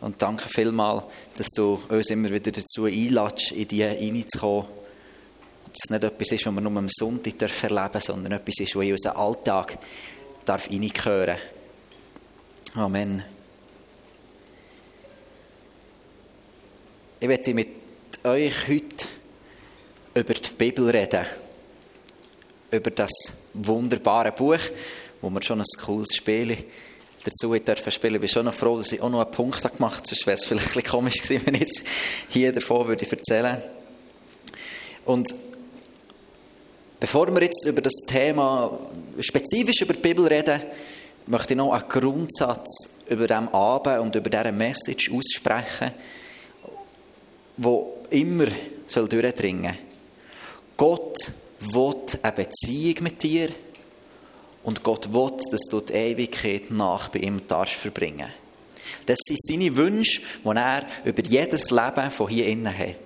Und 0.00 0.22
danke 0.22 0.48
vielmals, 0.48 1.04
dass 1.36 1.48
du 1.48 1.80
uns 1.88 2.10
immer 2.10 2.30
wieder 2.30 2.52
dazu 2.52 2.84
einladest, 2.84 3.52
in 3.52 3.66
die 3.66 3.82
reinzukommen. 3.82 4.66
Dass 5.66 5.80
es 5.84 5.90
nicht 5.90 6.04
etwas 6.04 6.32
ist, 6.32 6.46
was 6.46 6.54
wir 6.54 6.60
nur 6.60 6.76
am 6.76 6.88
Sonntag 6.88 7.40
erleben 7.40 7.92
dürfen, 7.92 8.00
sondern 8.00 8.32
etwas 8.32 8.54
ist, 8.60 8.76
was 8.76 8.84
in 8.84 8.92
unseren 8.92 9.16
Alltag 9.16 9.78
darf 10.44 10.70
reingehören 10.70 11.36
darf. 12.74 12.84
Amen. 12.84 13.24
Ich 17.20 17.26
möchte 17.26 17.52
mit 17.52 17.68
euch 18.22 18.68
heute 18.68 19.06
über 20.14 20.34
die 20.34 20.50
Bibel 20.56 20.88
reden. 20.88 21.26
Über 22.70 22.90
das 22.90 23.10
wunderbare 23.54 24.30
Buch, 24.30 24.60
wo 25.20 25.30
wir 25.30 25.42
schon 25.42 25.60
ein 25.60 25.66
cooles 25.84 26.14
Spiel 26.14 26.56
dazu 27.24 27.54
dürfen 27.54 27.92
spielen. 27.92 28.14
Ich 28.14 28.20
bin 28.20 28.28
schon 28.28 28.44
noch 28.44 28.54
froh, 28.54 28.76
dass 28.76 28.92
ich 28.92 29.00
auch 29.00 29.10
noch 29.10 29.24
einen 29.24 29.32
Punkt 29.32 29.60
gemacht 29.60 29.96
habe. 29.96 30.06
Sonst 30.06 30.26
wäre 30.26 30.36
es 30.36 30.44
vielleicht 30.44 30.76
ein 30.76 30.84
komisch 30.84 31.20
gewesen, 31.22 31.42
wenn 31.46 31.54
ich 31.54 31.60
jetzt 31.62 31.82
hier 32.28 32.52
davon 32.52 32.88
würde 32.88 33.06
erzählen 33.10 33.58
Und 35.04 35.34
bevor 37.00 37.32
wir 37.34 37.42
jetzt 37.42 37.66
über 37.66 37.80
das 37.80 37.94
Thema 38.06 38.78
spezifisch 39.20 39.82
über 39.82 39.94
die 39.94 40.00
Bibel 40.00 40.26
reden, 40.26 40.60
möchte 41.26 41.54
ich 41.54 41.58
noch 41.58 41.72
einen 41.72 41.88
Grundsatz 41.88 42.88
über 43.08 43.26
diesem 43.26 43.48
Abend 43.48 44.00
und 44.00 44.14
über 44.14 44.30
diese 44.30 44.52
Message 44.52 45.10
aussprechen, 45.12 45.92
wo 47.56 47.98
immer 48.10 48.46
durchdringen 48.94 49.72
soll. 49.72 49.78
Gott 50.76 51.16
will 51.60 51.94
eine 52.22 52.32
Beziehung 52.32 53.02
mit 53.02 53.22
dir 53.22 53.48
und 54.68 54.82
Gott 54.82 55.14
will, 55.14 55.30
dass 55.50 55.62
du 55.70 55.80
die 55.80 55.94
Ewigkeit 55.94 56.70
nach 56.70 57.08
bei 57.08 57.20
ihm 57.20 57.40
darfst 57.48 57.76
verbringen. 57.76 58.28
Das 59.06 59.16
sind 59.24 59.40
seine 59.40 59.74
Wünsche, 59.74 60.20
die 60.44 60.48
er 60.50 60.82
über 61.06 61.24
jedes 61.24 61.70
Leben 61.70 62.10
von 62.10 62.28
hier 62.28 62.46
innen 62.46 62.78
hat. 62.78 63.00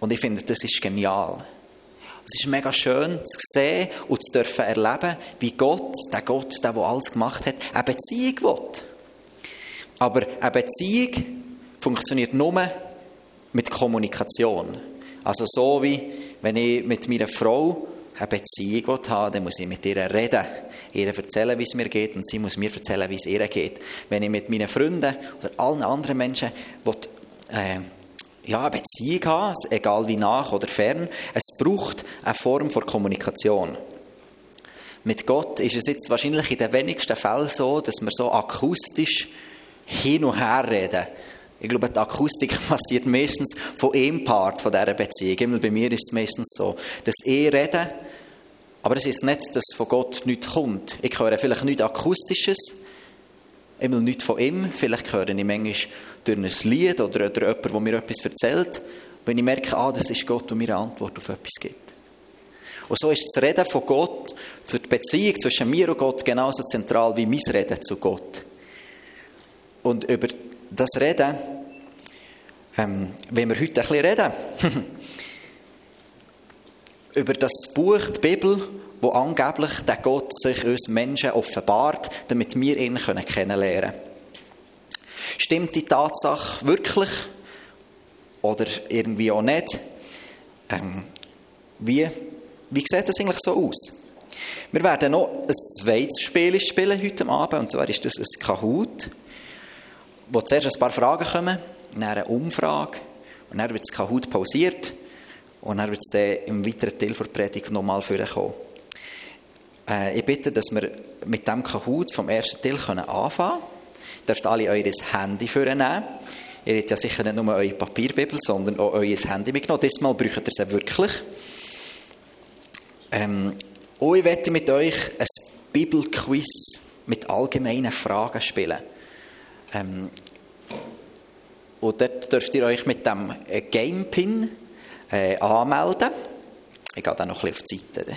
Und 0.00 0.12
ich 0.12 0.18
finde, 0.18 0.42
das 0.42 0.64
ist 0.64 0.82
genial. 0.82 1.38
Es 2.24 2.40
ist 2.40 2.48
mega 2.48 2.72
schön 2.72 3.12
zu 3.24 3.38
sehen 3.52 3.90
und 4.08 4.24
zu 4.24 4.32
dürfen 4.32 4.64
erleben, 4.64 5.16
wie 5.38 5.52
Gott, 5.52 5.94
der 6.12 6.22
Gott, 6.22 6.52
der, 6.60 6.72
der 6.72 6.82
alles 6.82 7.12
gemacht 7.12 7.46
hat, 7.46 7.54
eine 7.72 7.84
Beziehung 7.84 8.40
will. 8.40 8.82
Aber 10.00 10.26
eine 10.40 10.50
Beziehung 10.50 11.44
funktioniert 11.78 12.34
nur 12.34 12.68
mit 13.52 13.70
Kommunikation. 13.70 14.76
Also 15.22 15.44
so 15.46 15.80
wie, 15.80 16.10
wenn 16.42 16.56
ich 16.56 16.84
mit 16.84 17.08
meiner 17.08 17.28
Frau 17.28 17.86
eine 18.20 18.28
Beziehung 18.28 18.98
haben 19.08 19.32
dann 19.32 19.44
muss 19.44 19.58
ich 19.58 19.66
mit 19.66 19.84
ihr 19.86 19.96
reden. 19.96 20.44
Ihr 20.92 21.06
erzählen, 21.06 21.58
wie 21.58 21.62
es 21.62 21.74
mir 21.74 21.88
geht 21.88 22.16
und 22.16 22.28
sie 22.28 22.38
muss 22.38 22.58
mir 22.58 22.72
erzählen, 22.72 23.08
wie 23.08 23.14
es 23.14 23.26
ihr 23.26 23.46
geht. 23.48 23.80
Wenn 24.10 24.22
ich 24.22 24.28
mit 24.28 24.50
meinen 24.50 24.68
Freunden 24.68 25.16
oder 25.38 25.50
allen 25.56 25.82
anderen 25.82 26.18
Menschen 26.18 26.52
will, 26.84 26.96
äh, 27.50 27.78
ja, 28.44 28.60
eine 28.60 28.70
Beziehung 28.70 29.24
haben, 29.24 29.54
egal 29.70 30.06
wie 30.06 30.16
nach 30.16 30.52
oder 30.52 30.68
fern, 30.68 31.08
es 31.32 31.56
braucht 31.58 32.04
eine 32.22 32.34
Form 32.34 32.70
von 32.70 32.84
Kommunikation. 32.84 33.76
Mit 35.04 35.26
Gott 35.26 35.60
ist 35.60 35.76
es 35.76 35.86
jetzt 35.86 36.10
wahrscheinlich 36.10 36.50
in 36.50 36.58
den 36.58 36.72
wenigsten 36.72 37.16
Fällen 37.16 37.48
so, 37.48 37.80
dass 37.80 38.02
wir 38.02 38.10
so 38.10 38.30
akustisch 38.32 39.28
hin 39.86 40.24
und 40.24 40.38
her 40.38 40.68
reden. 40.68 41.06
Ich 41.58 41.68
glaube, 41.68 41.88
die 41.88 41.98
Akustik 41.98 42.58
passiert 42.68 43.06
meistens 43.06 43.54
von 43.76 43.94
einem 43.94 44.24
Part 44.24 44.62
dieser 44.64 44.94
Beziehung. 44.94 45.58
Bei 45.58 45.70
mir 45.70 45.90
ist 45.92 46.08
es 46.08 46.12
meistens 46.12 46.54
so, 46.56 46.76
dass 47.04 47.14
ich 47.24 47.52
rede, 47.52 47.92
aber 48.82 48.96
es 48.96 49.06
ist 49.06 49.22
nicht, 49.22 49.40
dass 49.54 49.64
von 49.76 49.88
Gott 49.88 50.22
nichts 50.24 50.48
kommt. 50.48 50.98
Ich 51.02 51.18
höre 51.18 51.36
vielleicht 51.38 51.64
nichts 51.64 51.82
Akustisches, 51.82 52.58
immer 53.78 54.00
nichts 54.00 54.24
von 54.24 54.38
ihm. 54.38 54.70
Vielleicht 54.72 55.12
höre 55.12 55.28
ich 55.28 55.44
manchmal 55.44 55.74
durch 56.24 56.38
ein 56.38 56.70
Lied 56.70 57.00
oder, 57.00 57.26
oder 57.26 57.48
jemand, 57.48 57.64
der 57.64 57.80
mir 57.80 57.94
etwas 57.94 58.24
erzählt, 58.24 58.82
wenn 59.24 59.38
ich 59.38 59.44
merke, 59.44 59.76
ah, 59.76 59.92
das 59.92 60.10
ist 60.10 60.26
Gott, 60.26 60.48
der 60.48 60.56
mir 60.56 60.68
eine 60.68 60.76
Antwort 60.76 61.16
auf 61.18 61.28
etwas 61.28 61.54
gibt. 61.60 61.94
Und 62.88 62.98
so 62.98 63.10
ist 63.10 63.24
das 63.24 63.42
Reden 63.42 63.64
von 63.66 63.86
Gott 63.86 64.34
für 64.64 64.78
die 64.78 64.88
Beziehung 64.88 65.38
zwischen 65.40 65.70
mir 65.70 65.90
und 65.90 65.98
Gott 65.98 66.24
genauso 66.24 66.64
zentral 66.64 67.16
wie 67.16 67.26
mein 67.26 67.38
Reden 67.52 67.80
zu 67.82 67.96
Gott. 67.96 68.44
Und 69.82 70.04
über 70.04 70.26
das 70.70 70.90
Reden, 70.98 71.36
ähm, 72.76 73.10
wenn 73.30 73.48
wir 73.48 73.60
heute 73.60 73.80
ein 73.80 73.88
bisschen 73.88 74.04
reden, 74.04 74.32
über 77.14 77.32
das 77.32 77.52
Buch, 77.74 78.08
die 78.08 78.20
Bibel, 78.20 78.60
wo 79.00 79.10
angeblich 79.10 79.80
der 79.86 79.96
Gott 79.96 80.30
sich 80.42 80.64
uns 80.64 80.88
Menschen 80.88 81.30
offenbart, 81.30 82.10
damit 82.28 82.58
wir 82.58 82.76
ihn 82.76 82.96
kennenlernen 82.96 83.90
können. 83.90 84.10
Stimmt 85.38 85.74
die 85.74 85.84
Tatsache 85.84 86.66
wirklich 86.66 87.08
oder 88.42 88.66
irgendwie 88.88 89.30
auch 89.30 89.42
nicht? 89.42 89.78
Ähm, 90.70 91.04
wie, 91.78 92.08
wie 92.70 92.84
sieht 92.86 93.08
das 93.08 93.18
eigentlich 93.18 93.38
so 93.40 93.52
aus? 93.52 93.76
Wir 94.70 94.82
werden 94.82 95.12
noch 95.12 95.44
ein 95.48 95.54
zweites 95.54 96.20
Spiel 96.20 96.60
spielen 96.60 97.02
heute 97.02 97.28
Abend, 97.28 97.60
und 97.60 97.72
zwar 97.72 97.88
ist 97.88 98.04
das 98.04 98.18
ein 98.18 98.40
Kahoot 98.40 99.10
wo 100.30 100.40
zuerst 100.40 100.66
ein 100.66 100.78
paar 100.78 100.90
Fragen 100.90 101.24
kommen, 101.24 101.58
dann 101.94 102.02
eine 102.02 102.24
Umfrage 102.26 102.98
und 103.50 103.58
dann 103.58 103.70
wird 103.70 103.82
das 103.82 103.96
Kahoot 103.96 104.30
pausiert 104.30 104.92
und 105.62 105.76
dann 105.78 105.90
wird 105.90 106.00
es 106.00 106.46
im 106.46 106.64
weiteren 106.64 106.98
Teil 106.98 107.12
der 107.12 107.24
Predigt 107.24 107.70
nochmal 107.70 108.02
vorkommen. 108.02 108.54
Äh, 109.88 110.18
ich 110.18 110.24
bitte, 110.24 110.52
dass 110.52 110.66
wir 110.70 110.90
mit 111.26 111.46
dem 111.46 111.62
Kahoot 111.62 112.14
vom 112.14 112.28
ersten 112.28 112.62
Teil 112.62 112.74
anfangen 112.74 113.06
können. 113.06 113.62
Ihr 114.20 114.26
dürft 114.26 114.46
alle 114.46 114.68
euer 114.70 114.92
Handy 115.12 115.48
vornehmen. 115.48 116.04
Ihr 116.64 116.78
habt 116.78 116.90
ja 116.90 116.96
sicher 116.96 117.24
nicht 117.24 117.36
nur 117.36 117.54
eure 117.54 117.74
Papierbibel, 117.74 118.38
sondern 118.40 118.78
auch 118.78 118.92
euer 118.92 119.16
Handy 119.16 119.52
mitgenommen. 119.52 119.80
Diesmal 119.82 120.14
braucht 120.14 120.36
ihr 120.36 120.64
es 120.64 120.70
wirklich. 120.70 121.10
Ähm, 123.12 123.54
und 123.98 124.16
ich 124.16 124.24
werde 124.24 124.50
mit 124.50 124.70
euch 124.70 124.96
ein 125.18 125.26
Bibelquiz 125.72 126.80
mit 127.06 127.28
allgemeinen 127.28 127.92
Fragen 127.92 128.40
spielen. 128.40 128.78
Ähm, 129.74 130.10
und 131.80 132.00
dort 132.00 132.32
dürft 132.32 132.54
ihr 132.54 132.66
euch 132.66 132.86
mit 132.86 133.04
dem 133.04 133.34
äh, 133.48 133.62
Gamepin 133.62 134.50
äh, 135.10 135.38
anmelden. 135.38 136.10
Ich 136.94 137.04
gehe 137.04 137.14
dann 137.14 137.28
noch 137.28 137.44
ein 137.44 137.50
bisschen 137.50 137.78
auf 137.78 137.92
die 137.92 138.00
Seite. 138.00 138.16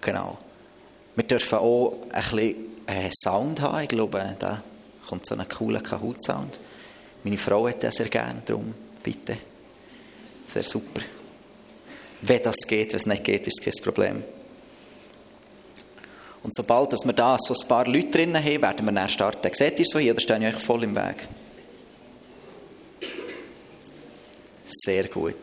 Genau. 0.00 0.38
Wir 1.14 1.24
dürfen 1.24 1.58
auch 1.58 1.96
ein 2.12 2.22
bisschen 2.22 2.56
äh, 2.86 3.10
Sound 3.22 3.60
haben. 3.60 3.82
Ich 3.82 3.88
glaube, 3.88 4.36
da 4.38 4.62
kommt 5.08 5.26
so 5.26 5.34
ein 5.34 5.48
cooler 5.48 5.80
Kahoot-Sound. 5.80 6.58
Meine 7.22 7.38
Frau 7.38 7.68
hat 7.68 7.82
das 7.84 7.96
sehr 7.96 8.08
gerne, 8.08 8.42
darum 8.44 8.74
bitte. 9.02 9.36
Das 10.44 10.54
wäre 10.56 10.64
super. 10.64 11.02
Wenn 12.22 12.42
das 12.42 12.56
geht, 12.66 12.92
wenn 12.92 13.00
es 13.00 13.06
nicht 13.06 13.24
geht, 13.24 13.46
ist 13.46 13.62
kein 13.62 13.72
Problem. 13.82 14.24
Und 16.42 16.54
sobald 16.54 16.92
dass 16.92 17.04
wir 17.04 17.12
da 17.12 17.36
so 17.38 17.54
ein 17.54 17.68
paar 17.68 17.86
Leute 17.86 18.10
drin 18.10 18.36
haben, 18.36 18.62
werden 18.62 18.86
wir 18.86 18.92
dann 18.92 19.08
starten. 19.08 19.50
Seht 19.52 19.78
ihr 19.78 19.86
so 19.86 19.98
hier, 19.98 20.12
oder 20.12 20.20
stehe 20.20 20.48
ich 20.48 20.56
euch 20.56 20.60
voll 20.60 20.82
im 20.82 20.96
Weg? 20.96 21.28
Sehr 24.74 25.06
gut. 25.08 25.36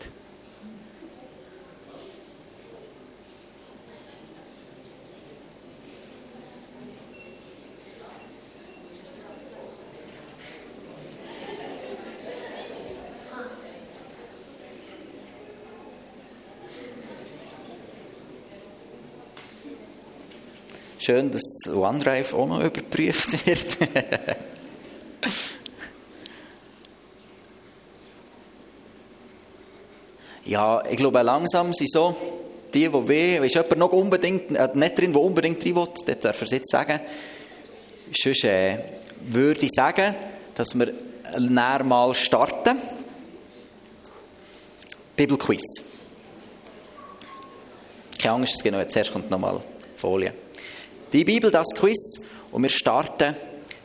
Schön, 20.98 21.32
dass 21.32 21.42
das 21.64 21.74
OneDrive 21.74 22.34
auch 22.34 22.48
noch 22.48 22.64
überprüft 22.64 23.46
wird. 23.46 23.78
ja, 30.50 30.84
ich 30.90 30.98
glaube, 30.98 31.22
langsam 31.22 31.74
sind 31.74 31.92
so 31.92 32.16
die, 32.74 32.90
die 32.90 33.08
weh, 33.08 33.38
ist 33.46 33.54
jemand 33.54 33.78
noch 33.78 33.92
unbedingt, 33.92 34.52
äh, 34.52 34.68
nicht 34.74 34.98
drin, 34.98 35.14
der 35.14 35.22
unbedingt 35.22 35.64
drin 35.64 35.76
will, 35.76 35.88
das 36.08 36.20
darf 36.20 36.42
er 36.42 36.48
jetzt 36.48 36.72
sagen. 36.72 37.00
Sonst 38.12 38.44
äh, 38.46 38.78
würde 39.30 39.66
ich 39.66 39.72
sagen, 39.72 40.16
dass 40.56 40.74
wir 40.74 40.92
näher 41.40 41.84
mal 41.84 42.16
starten. 42.16 42.78
Bibelquiz. 45.16 45.62
Keine 48.18 48.34
Angst, 48.36 48.56
es 48.56 48.64
genau, 48.64 48.84
zuerst 48.86 49.14
kommt 49.14 49.30
nochmal 49.30 49.62
Folie. 49.98 50.34
Die 51.14 51.24
Bibel, 51.24 51.52
das 51.52 51.68
Quiz. 51.76 52.22
Und 52.52 52.64
wir 52.64 52.70
starten 52.70 53.36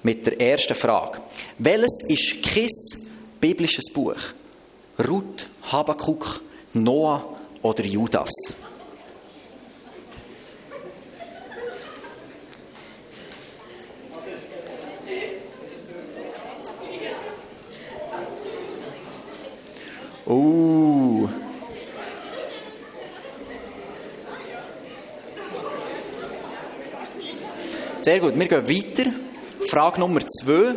mit 0.02 0.24
der 0.26 0.40
ersten 0.40 0.74
Frage. 0.74 1.20
Welches 1.58 2.02
ist 2.08 2.42
kein 2.42 2.70
biblisches 3.38 3.92
Buch? 3.92 4.16
Ruth, 4.98 5.48
Habakuk, 5.70 6.40
Noah 6.74 7.24
oder 7.62 7.84
Judas? 7.84 8.30
Oh. 20.26 21.28
Sehr 28.02 28.18
gut, 28.18 28.38
wir 28.38 28.48
gehen 28.48 28.68
weiter. 28.68 29.10
Frage 29.68 30.00
Nummer 30.00 30.26
zwei. 30.26 30.74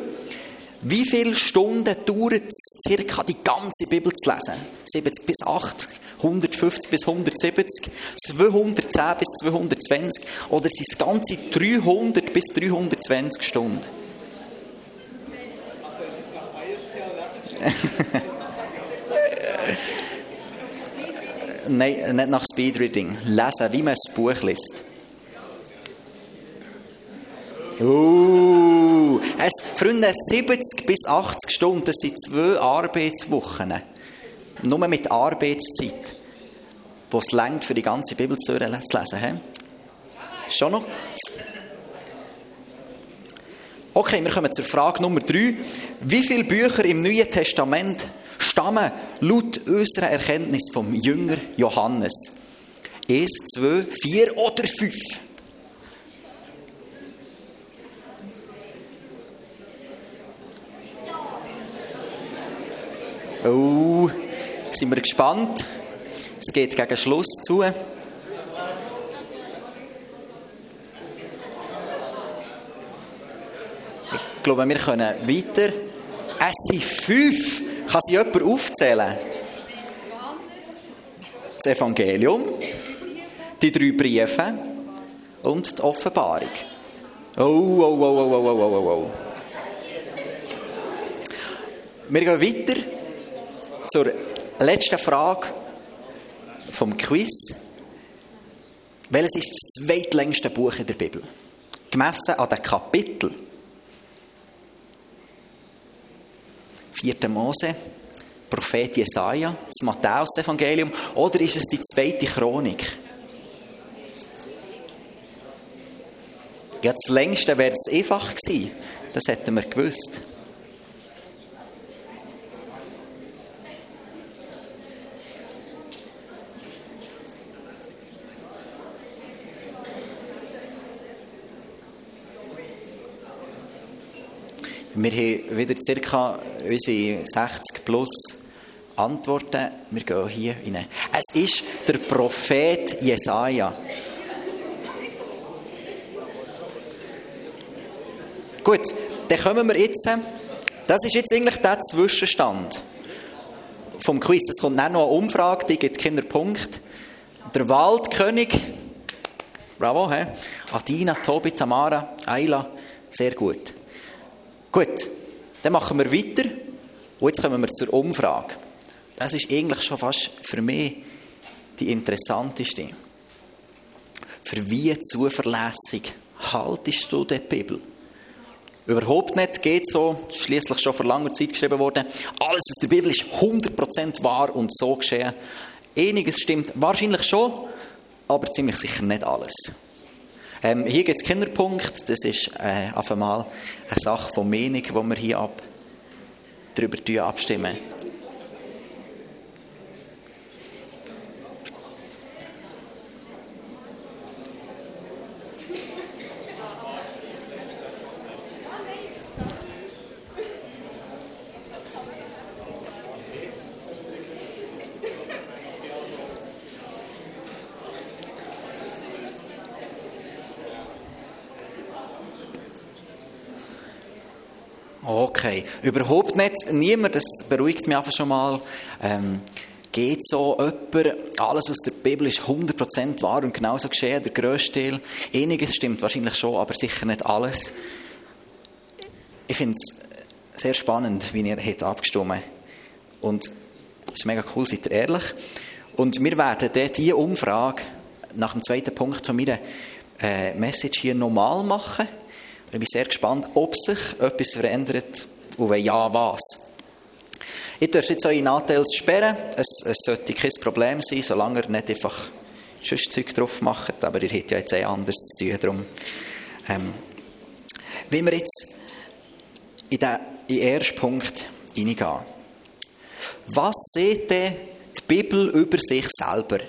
Wie 0.82 1.06
viele 1.06 1.36
Stunden 1.36 1.96
dauert 2.06 2.44
es, 2.48 2.80
circa 2.88 3.24
die 3.24 3.38
ganze 3.44 3.88
Bibel 3.90 4.14
zu 4.14 4.30
lesen? 4.30 4.54
70 4.86 5.26
bis 5.26 5.42
80, 5.44 5.90
150 6.18 6.90
bis 6.90 7.08
170, 7.08 7.92
210 8.28 9.18
bis 9.18 9.28
220 9.42 10.24
oder 10.50 10.70
sind 10.70 10.88
es 10.88 10.98
ganze 10.98 11.38
300 11.52 12.32
bis 12.32 12.46
320 12.54 13.42
Stunden? 13.44 13.80
Nein, 21.70 22.16
nicht 22.16 22.30
nach 22.30 22.44
Speedreading. 22.52 23.18
Lesen, 23.26 23.72
wie 23.72 23.82
man 23.82 23.96
ein 23.96 24.14
Buch 24.16 24.42
liest. 24.44 24.84
Uh, 27.80 28.27
es, 29.40 29.54
Freunde, 29.76 30.12
70 30.12 30.86
bis 30.86 31.06
80 31.06 31.52
Stunden, 31.52 31.86
das 31.86 31.96
sind 31.98 32.20
zwei 32.20 32.60
Arbeitswochen. 32.60 33.74
Nur 34.64 34.88
mit 34.88 35.12
Arbeitszeit. 35.12 36.16
Wo 37.12 37.20
es 37.20 37.32
längt, 37.32 37.64
für 37.64 37.74
die 37.74 37.84
ganze 37.84 38.16
Bibel 38.16 38.38
zu 38.38 38.58
lesen. 38.58 38.92
He? 38.92 39.40
Schon 40.50 40.72
noch? 40.72 40.86
Okay, 43.94 44.24
wir 44.24 44.32
kommen 44.32 44.52
zur 44.52 44.66
Frage 44.66 45.02
Nummer 45.02 45.20
3. 45.20 45.56
Wie 46.02 46.24
viele 46.24 46.44
Bücher 46.44 46.86
im 46.86 47.02
Neuen 47.02 47.30
Testament 47.30 48.08
stammen 48.38 48.92
laut 49.22 49.60
unserer 49.68 50.10
Erkenntnis 50.10 50.70
vom 50.72 50.94
Jünger 50.94 51.38
Johannes? 51.56 52.34
Eins, 53.10 53.32
zwei, 53.54 53.86
vier 54.02 54.38
oder 54.38 54.64
fünf? 54.68 54.96
Oh, 63.50 64.10
sind 64.74 64.90
wir 64.94 65.02
gespannt. 65.02 65.64
Es 66.38 66.52
geht 66.52 66.76
gegen 66.76 66.98
Schluss 66.98 67.28
zu. 67.46 67.64
Ich 67.64 67.72
glaube, 74.44 74.68
wir 74.68 74.76
können 74.76 75.14
weiter. 75.24 75.74
Es 76.40 76.56
sind 76.70 76.84
fünf. 76.84 77.62
Kann 77.90 78.02
sie 78.06 78.14
jemand 78.14 78.44
aufzählen? 78.44 79.18
Das 81.56 81.72
Evangelium, 81.74 82.44
die 83.62 83.72
drei 83.72 83.92
Briefe 83.94 84.54
und 85.44 85.78
die 85.78 85.82
Offenbarung. 85.82 86.52
Oh, 87.38 87.44
oh, 87.44 87.98
oh, 87.98 88.04
oh, 88.04 88.36
oh, 88.36 88.50
oh, 88.50 88.76
oh, 88.76 88.90
oh. 88.90 89.12
Wir 92.10 92.22
gehen 92.22 92.42
weiter 92.42 92.97
zur 93.90 94.12
letzten 94.60 94.98
Frage 94.98 95.48
vom 96.72 96.96
Quiz. 96.98 97.54
Welches 99.10 99.36
ist 99.36 99.52
das 99.52 99.86
zweitlängste 99.86 100.50
Buch 100.50 100.76
in 100.76 100.86
der 100.86 100.96
Bibel? 100.96 101.24
Gemessen 101.90 102.34
an 102.38 102.50
den 102.50 102.62
Kapitel. 102.62 103.32
4. 106.94 107.30
Mose, 107.30 107.76
Prophet 108.50 108.98
Jesaja, 108.98 109.56
das 109.66 109.86
Matthäus-Evangelium 109.86 110.92
oder 111.16 111.40
ist 111.42 111.56
es 111.56 111.64
die 111.64 111.80
zweite 111.80 112.26
Chronik? 112.26 112.98
Ja, 116.82 116.94
das 116.94 117.10
längste 117.10 117.58
wäre 117.58 117.74
es 117.74 117.92
einfach 117.92 118.34
gewesen. 118.36 118.72
Das 119.14 119.24
hätten 119.28 119.56
wir 119.56 119.64
gewusst. 119.64 120.22
Wir 135.00 135.12
haben 135.12 135.58
wieder 135.58 135.76
ca. 136.02 136.40
60 136.68 137.86
plus 137.86 138.10
Antworten. 138.96 139.70
Wir 139.92 140.04
gehen 140.04 140.28
hier 140.28 140.56
rein. 140.66 140.88
Es 141.14 141.40
ist 141.40 141.64
der 141.88 142.00
Prophet 142.00 143.00
Jesaja. 143.00 143.76
Gut, 148.64 148.82
dann 149.30 149.40
kommen 149.40 149.68
wir 149.68 149.78
jetzt. 149.78 150.10
Das 150.88 151.06
ist 151.06 151.14
jetzt 151.14 151.32
eigentlich 151.32 151.58
der 151.58 151.80
Zwischenstand 151.80 152.82
vom 154.00 154.20
Quiz. 154.20 154.50
Es 154.50 154.60
kommt 154.60 154.78
nicht 154.78 154.92
noch 154.92 155.04
eine 155.04 155.12
Umfrage, 155.12 155.68
die 155.68 155.78
gibt 155.78 156.00
keinen 156.00 156.28
Punkt. 156.28 156.82
Der 157.54 157.70
Waldkönig, 157.70 158.50
bravo, 159.78 160.12
he? 160.12 160.26
Adina, 160.72 161.14
Tobi, 161.14 161.52
Tamara, 161.52 162.16
Ayla, 162.26 162.68
sehr 163.12 163.36
gut. 163.36 163.77
Gut, 164.78 165.10
dann 165.64 165.74
machen 165.74 165.98
wir 165.98 166.12
weiter. 166.12 166.48
Und 167.20 167.30
jetzt 167.30 167.42
kommen 167.42 167.60
wir 167.60 167.68
zur 167.70 167.92
Umfrage. 167.92 168.54
Das 169.16 169.34
ist 169.34 169.52
eigentlich 169.52 169.82
schon 169.82 169.98
fast 169.98 170.30
für 170.44 170.62
mich 170.62 170.98
die 171.80 171.92
interessanteste. 171.92 172.90
Für 174.44 174.70
wie 174.70 174.96
zuverlässig 175.00 176.14
haltest 176.54 177.12
du 177.12 177.26
die 177.26 177.40
Bibel? 177.40 177.82
Überhaupt 178.86 179.36
nicht 179.36 179.64
geht 179.64 179.90
so, 179.90 180.28
schließlich 180.32 180.78
schon 180.78 180.94
vor 180.94 181.08
langer 181.08 181.34
Zeit 181.34 181.54
geschrieben 181.54 181.80
worden. 181.80 182.06
Alles 182.40 182.62
aus 182.70 182.80
der 182.80 182.88
Bibel 182.88 183.10
ist 183.10 183.24
100% 183.24 184.24
wahr 184.24 184.56
und 184.56 184.72
so 184.72 184.96
geschehen. 184.96 185.34
Einiges 185.98 186.40
stimmt 186.40 186.72
wahrscheinlich 186.76 187.24
schon, 187.24 187.52
aber 188.28 188.52
ziemlich 188.52 188.76
sicher 188.76 189.02
nicht 189.02 189.24
alles. 189.24 189.56
Ähm, 190.64 190.86
hier 190.86 191.04
gibt 191.04 191.22
es 191.22 191.28
keinen 191.28 191.54
Punkt, 191.54 192.10
das 192.10 192.20
ist 192.24 192.50
äh, 192.60 192.90
auf 192.96 193.12
einmal 193.12 193.46
eine 193.90 194.00
Sache 194.00 194.34
von 194.34 194.50
Meinung, 194.50 194.84
wo 194.92 195.04
wir 195.04 195.16
hier 195.16 195.40
ab, 195.40 195.62
darüber 196.76 197.26
abstimmen. 197.26 197.78
Okay, 225.10 225.64
überhaupt 225.82 226.36
nicht. 226.36 226.54
Niemand, 226.72 227.16
das 227.16 227.24
beruhigt 227.50 227.88
mich 227.88 227.98
einfach 227.98 228.14
schon 228.16 228.30
mal. 228.30 228.60
Ähm, 229.02 229.42
geht 229.92 230.24
so 230.28 230.58
jemand, 230.60 231.40
alles 231.40 231.70
aus 231.70 231.78
der 231.86 231.92
Bibel 231.92 232.28
ist 232.28 232.42
100% 232.42 233.22
wahr 233.22 233.44
und 233.44 233.54
genauso 233.54 233.90
geschehen, 233.90 234.22
der 234.22 234.32
grösste 234.32 234.74
Teil. 234.74 235.00
Einiges 235.34 235.76
stimmt 235.76 236.02
wahrscheinlich 236.02 236.36
schon, 236.36 236.56
aber 236.56 236.74
sicher 236.74 237.06
nicht 237.06 237.26
alles. 237.26 237.72
Ich 239.48 239.58
finde 239.58 239.76
es 239.76 240.62
sehr 240.62 240.74
spannend, 240.74 241.34
wie 241.34 241.42
ihr 241.42 241.58
heute 241.58 241.86
abgestimmt 241.86 242.44
Und 243.22 243.50
es 244.08 244.20
ist 244.20 244.26
mega 244.26 244.44
cool, 244.56 244.68
seid 244.68 244.86
ihr 244.86 244.92
ehrlich. 244.92 245.24
Und 245.96 246.24
wir 246.24 246.38
werden 246.38 246.70
diese 246.96 247.16
Umfrage 247.16 247.82
nach 248.36 248.54
dem 248.54 248.62
zweiten 248.62 248.94
Punkt 248.94 249.26
von 249.26 249.36
meiner 249.36 249.58
äh, 250.22 250.54
Message 250.54 251.00
hier 251.00 251.16
normal 251.16 251.64
machen. 251.64 252.08
Ich 252.66 252.72
bin 252.72 252.86
sehr 252.86 253.06
gespannt, 253.06 253.48
ob 253.54 253.76
sich 253.76 253.98
etwas 254.20 254.54
verändert 254.54 255.28
und 255.58 255.70
wenn 255.70 255.84
ja, 255.84 256.14
was. 256.14 256.40
Ich 257.80 257.92
darf 257.92 258.10
jetzt 258.10 258.26
eure 258.26 258.42
Nachteils 258.42 258.96
sperren. 258.96 259.36
Es, 259.56 259.84
es 259.86 259.98
sollte 260.04 260.34
kein 260.34 260.52
Problem 260.62 261.02
sein, 261.02 261.22
solange 261.22 261.62
ihr 261.62 261.70
nicht 261.70 261.90
einfach 261.90 262.28
sonst 262.82 263.12
Zeug 263.12 263.34
drauf 263.34 263.62
macht. 263.62 264.04
Aber 264.04 264.22
ihr 264.22 264.30
habt 264.30 264.52
ja 264.52 264.58
jetzt 264.58 264.74
eh 264.74 264.84
anders 264.84 265.16
zu 265.16 265.46
tun. 265.46 265.58
Darum, 265.62 265.86
ähm, 266.70 266.94
wie 268.10 268.24
wir 268.24 268.34
jetzt 268.34 268.76
in 269.90 270.00
den, 270.00 270.18
in 270.48 270.56
den 270.56 270.68
ersten 270.68 270.96
Punkt 270.96 271.46
hineingehen. 271.76 272.20
Was 273.48 273.76
sieht 273.94 274.30
denn 274.30 274.56
die 274.98 275.02
Bibel 275.08 275.50
über 275.50 275.78
sich 275.80 276.08
selber? 276.10 276.60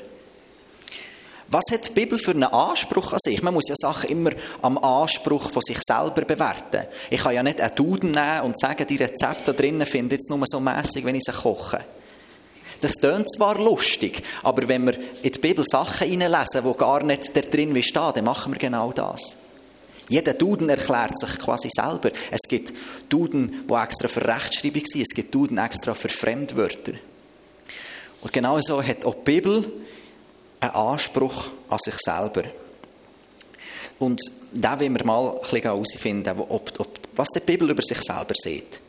Was 1.50 1.64
hat 1.72 1.88
die 1.88 1.92
Bibel 1.92 2.18
für 2.18 2.32
einen 2.32 2.44
Anspruch 2.44 3.14
an 3.14 3.18
sich? 3.22 3.42
Man 3.42 3.54
muss 3.54 3.68
ja 3.68 3.74
Sachen 3.76 4.10
immer 4.10 4.32
am 4.60 4.76
Anspruch 4.76 5.50
von 5.50 5.62
sich 5.62 5.78
selber 5.82 6.22
bewerten. 6.22 6.86
Ich 7.08 7.22
kann 7.22 7.34
ja 7.34 7.42
nicht 7.42 7.60
einen 7.60 7.74
Duden 7.74 8.10
nehmen 8.10 8.42
und 8.42 8.60
sagen, 8.60 8.86
die 8.86 8.96
Rezepte 8.96 9.44
da 9.44 9.52
drinnen 9.54 9.86
finde 9.86 10.14
ich 10.14 10.20
jetzt 10.20 10.30
nur 10.30 10.42
so 10.44 10.60
mässig, 10.60 11.06
wenn 11.06 11.14
ich 11.14 11.24
sie 11.24 11.32
koche. 11.32 11.80
Das 12.82 12.92
tönt 12.92 13.30
zwar 13.32 13.58
lustig, 13.58 14.22
aber 14.42 14.68
wenn 14.68 14.84
wir 14.86 14.94
in 15.22 15.32
die 15.32 15.38
Bibel 15.38 15.64
Sachen 15.66 16.06
hineinlesen, 16.06 16.64
wo 16.64 16.74
gar 16.74 17.02
nicht 17.02 17.34
da 17.34 17.40
drin 17.40 17.82
stehen, 17.82 18.12
dann 18.14 18.24
machen 18.24 18.52
wir 18.52 18.58
genau 18.58 18.92
das. 18.92 19.34
Jeder 20.08 20.34
Duden 20.34 20.68
erklärt 20.68 21.18
sich 21.18 21.38
quasi 21.38 21.68
selber. 21.70 22.10
Es 22.30 22.42
gibt 22.48 22.72
Duden, 23.08 23.64
die 23.68 23.74
extra 23.74 24.08
für 24.08 24.26
Rechtschreibung 24.26 24.82
sind, 24.84 25.02
es 25.02 25.14
gibt 25.14 25.34
Duden 25.34 25.58
extra 25.58 25.94
für 25.94 26.08
Fremdwörter. 26.08 26.92
Und 28.20 28.32
genau 28.32 28.60
so 28.60 28.82
hat 28.82 29.04
auch 29.04 29.14
die 29.14 29.32
Bibel 29.32 29.64
einen 30.60 30.72
Anspruch 30.72 31.46
an 31.68 31.78
sich 31.78 31.96
selber. 31.98 32.42
Und 33.98 34.20
da 34.52 34.78
wollen 34.78 34.96
wir 34.96 35.04
mal 35.04 35.40
ein 35.52 35.62
herausfinden, 35.62 36.38
ob, 36.38 36.72
ob, 36.78 36.88
was 37.14 37.28
die 37.34 37.40
Bibel 37.40 37.70
über 37.70 37.82
sich 37.82 37.98
selber 37.98 38.34
sieht. 38.34 38.80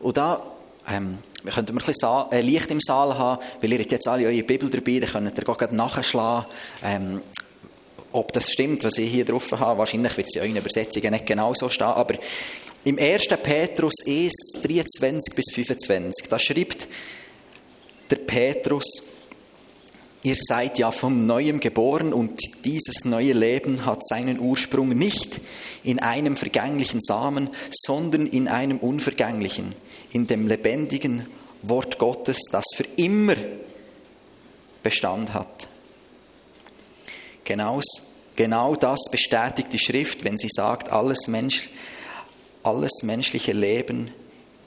Und 0.00 0.16
da 0.16 0.42
ähm, 0.88 1.18
wir 1.42 1.52
könnten 1.52 1.76
ein 1.76 1.84
bisschen 1.84 2.32
äh, 2.32 2.40
Licht 2.40 2.70
im 2.70 2.80
Saal 2.80 3.16
haben, 3.16 3.42
weil 3.60 3.72
ihr 3.72 3.80
jetzt 3.80 4.06
alle 4.06 4.26
eure 4.26 4.42
Bibel 4.42 4.68
dabei, 4.70 5.00
dann 5.00 5.10
könnt 5.10 5.38
ihr 5.38 5.44
gerade 5.44 5.76
nachschlagen, 5.76 6.46
ähm, 6.84 7.20
ob 8.12 8.32
das 8.32 8.50
stimmt, 8.50 8.84
was 8.84 8.98
ich 8.98 9.10
hier 9.10 9.24
drauf 9.24 9.50
habe. 9.52 9.78
Wahrscheinlich 9.78 10.16
wird 10.16 10.26
es 10.28 10.36
in 10.36 10.42
euren 10.42 10.56
Übersetzungen 10.56 11.12
nicht 11.12 11.26
genau 11.26 11.54
so 11.54 11.68
stehen, 11.68 11.86
aber 11.86 12.14
im 12.84 12.98
1. 12.98 13.28
Petrus 13.42 13.94
1, 14.06 14.32
23 14.62 15.34
bis 15.34 15.46
25, 15.54 16.28
da 16.28 16.38
schreibt 16.38 16.88
der 18.10 18.16
Petrus, 18.16 18.84
Ihr 20.24 20.36
seid 20.36 20.78
ja 20.78 20.92
vom 20.92 21.26
Neuem 21.26 21.58
geboren 21.58 22.12
und 22.12 22.38
dieses 22.64 23.04
neue 23.04 23.32
Leben 23.32 23.84
hat 23.84 24.06
seinen 24.06 24.38
Ursprung 24.38 24.90
nicht 24.90 25.40
in 25.82 25.98
einem 25.98 26.36
vergänglichen 26.36 27.00
Samen, 27.00 27.50
sondern 27.72 28.28
in 28.28 28.46
einem 28.46 28.78
unvergänglichen, 28.78 29.74
in 30.12 30.28
dem 30.28 30.46
lebendigen 30.46 31.26
Wort 31.62 31.98
Gottes, 31.98 32.38
das 32.52 32.64
für 32.76 32.84
immer 32.96 33.34
Bestand 34.84 35.34
hat. 35.34 35.66
Genau, 37.42 37.80
genau 38.36 38.76
das 38.76 39.00
bestätigt 39.10 39.72
die 39.72 39.78
Schrift, 39.78 40.22
wenn 40.22 40.38
sie 40.38 40.50
sagt, 40.50 40.90
alles, 40.92 41.26
Mensch, 41.26 41.68
alles 42.62 43.02
menschliche 43.02 43.52
Leben 43.52 44.12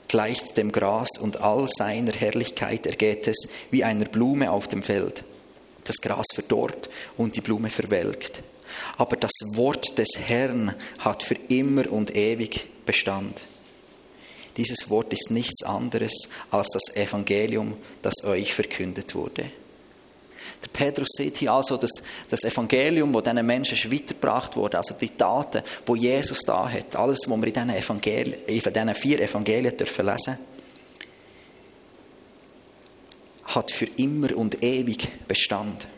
gleicht 0.06 0.58
dem 0.58 0.70
Gras 0.70 1.18
und 1.18 1.40
all 1.40 1.66
seiner 1.66 2.12
Herrlichkeit 2.12 2.86
ergeht 2.86 3.26
es 3.26 3.48
wie 3.70 3.84
einer 3.84 4.04
Blume 4.04 4.52
auf 4.52 4.68
dem 4.68 4.82
Feld. 4.82 5.24
Das 5.86 5.96
Gras 5.96 6.26
verdorrt 6.34 6.90
und 7.16 7.36
die 7.36 7.40
Blume 7.40 7.70
verwelkt. 7.70 8.42
Aber 8.98 9.16
das 9.16 9.32
Wort 9.54 9.96
des 9.98 10.08
Herrn 10.18 10.74
hat 10.98 11.22
für 11.22 11.36
immer 11.48 11.90
und 11.90 12.16
ewig 12.16 12.68
Bestand. 12.84 13.44
Dieses 14.56 14.88
Wort 14.90 15.12
ist 15.12 15.30
nichts 15.30 15.62
anderes 15.62 16.28
als 16.50 16.68
das 16.68 16.96
Evangelium, 16.96 17.76
das 18.02 18.24
euch 18.24 18.54
verkündet 18.54 19.14
wurde. 19.14 19.50
Der 20.62 20.68
Petrus 20.72 21.08
sieht 21.16 21.36
hier 21.36 21.52
also 21.52 21.76
dass 21.76 21.90
das 22.30 22.44
Evangelium, 22.44 23.12
das 23.12 23.24
diesen 23.24 23.46
Menschen 23.46 23.92
weitergebracht 23.92 24.56
wurde, 24.56 24.78
also 24.78 24.94
die 24.94 25.10
Taten, 25.10 25.62
wo 25.84 25.94
Jesus 25.94 26.40
da 26.40 26.68
hat, 26.68 26.96
alles, 26.96 27.20
was 27.26 27.38
wir 27.38 27.46
in 27.46 27.52
diesen, 27.52 27.70
Evangelien, 27.70 28.38
in 28.46 28.62
diesen 28.62 28.94
vier 28.94 29.20
Evangelien 29.20 29.76
dürfen 29.76 30.06
lesen 30.06 30.38
hat 33.56 33.72
für 33.72 33.86
immer 33.96 34.36
und 34.36 34.62
ewig 34.62 35.08
Bestand. 35.26 35.88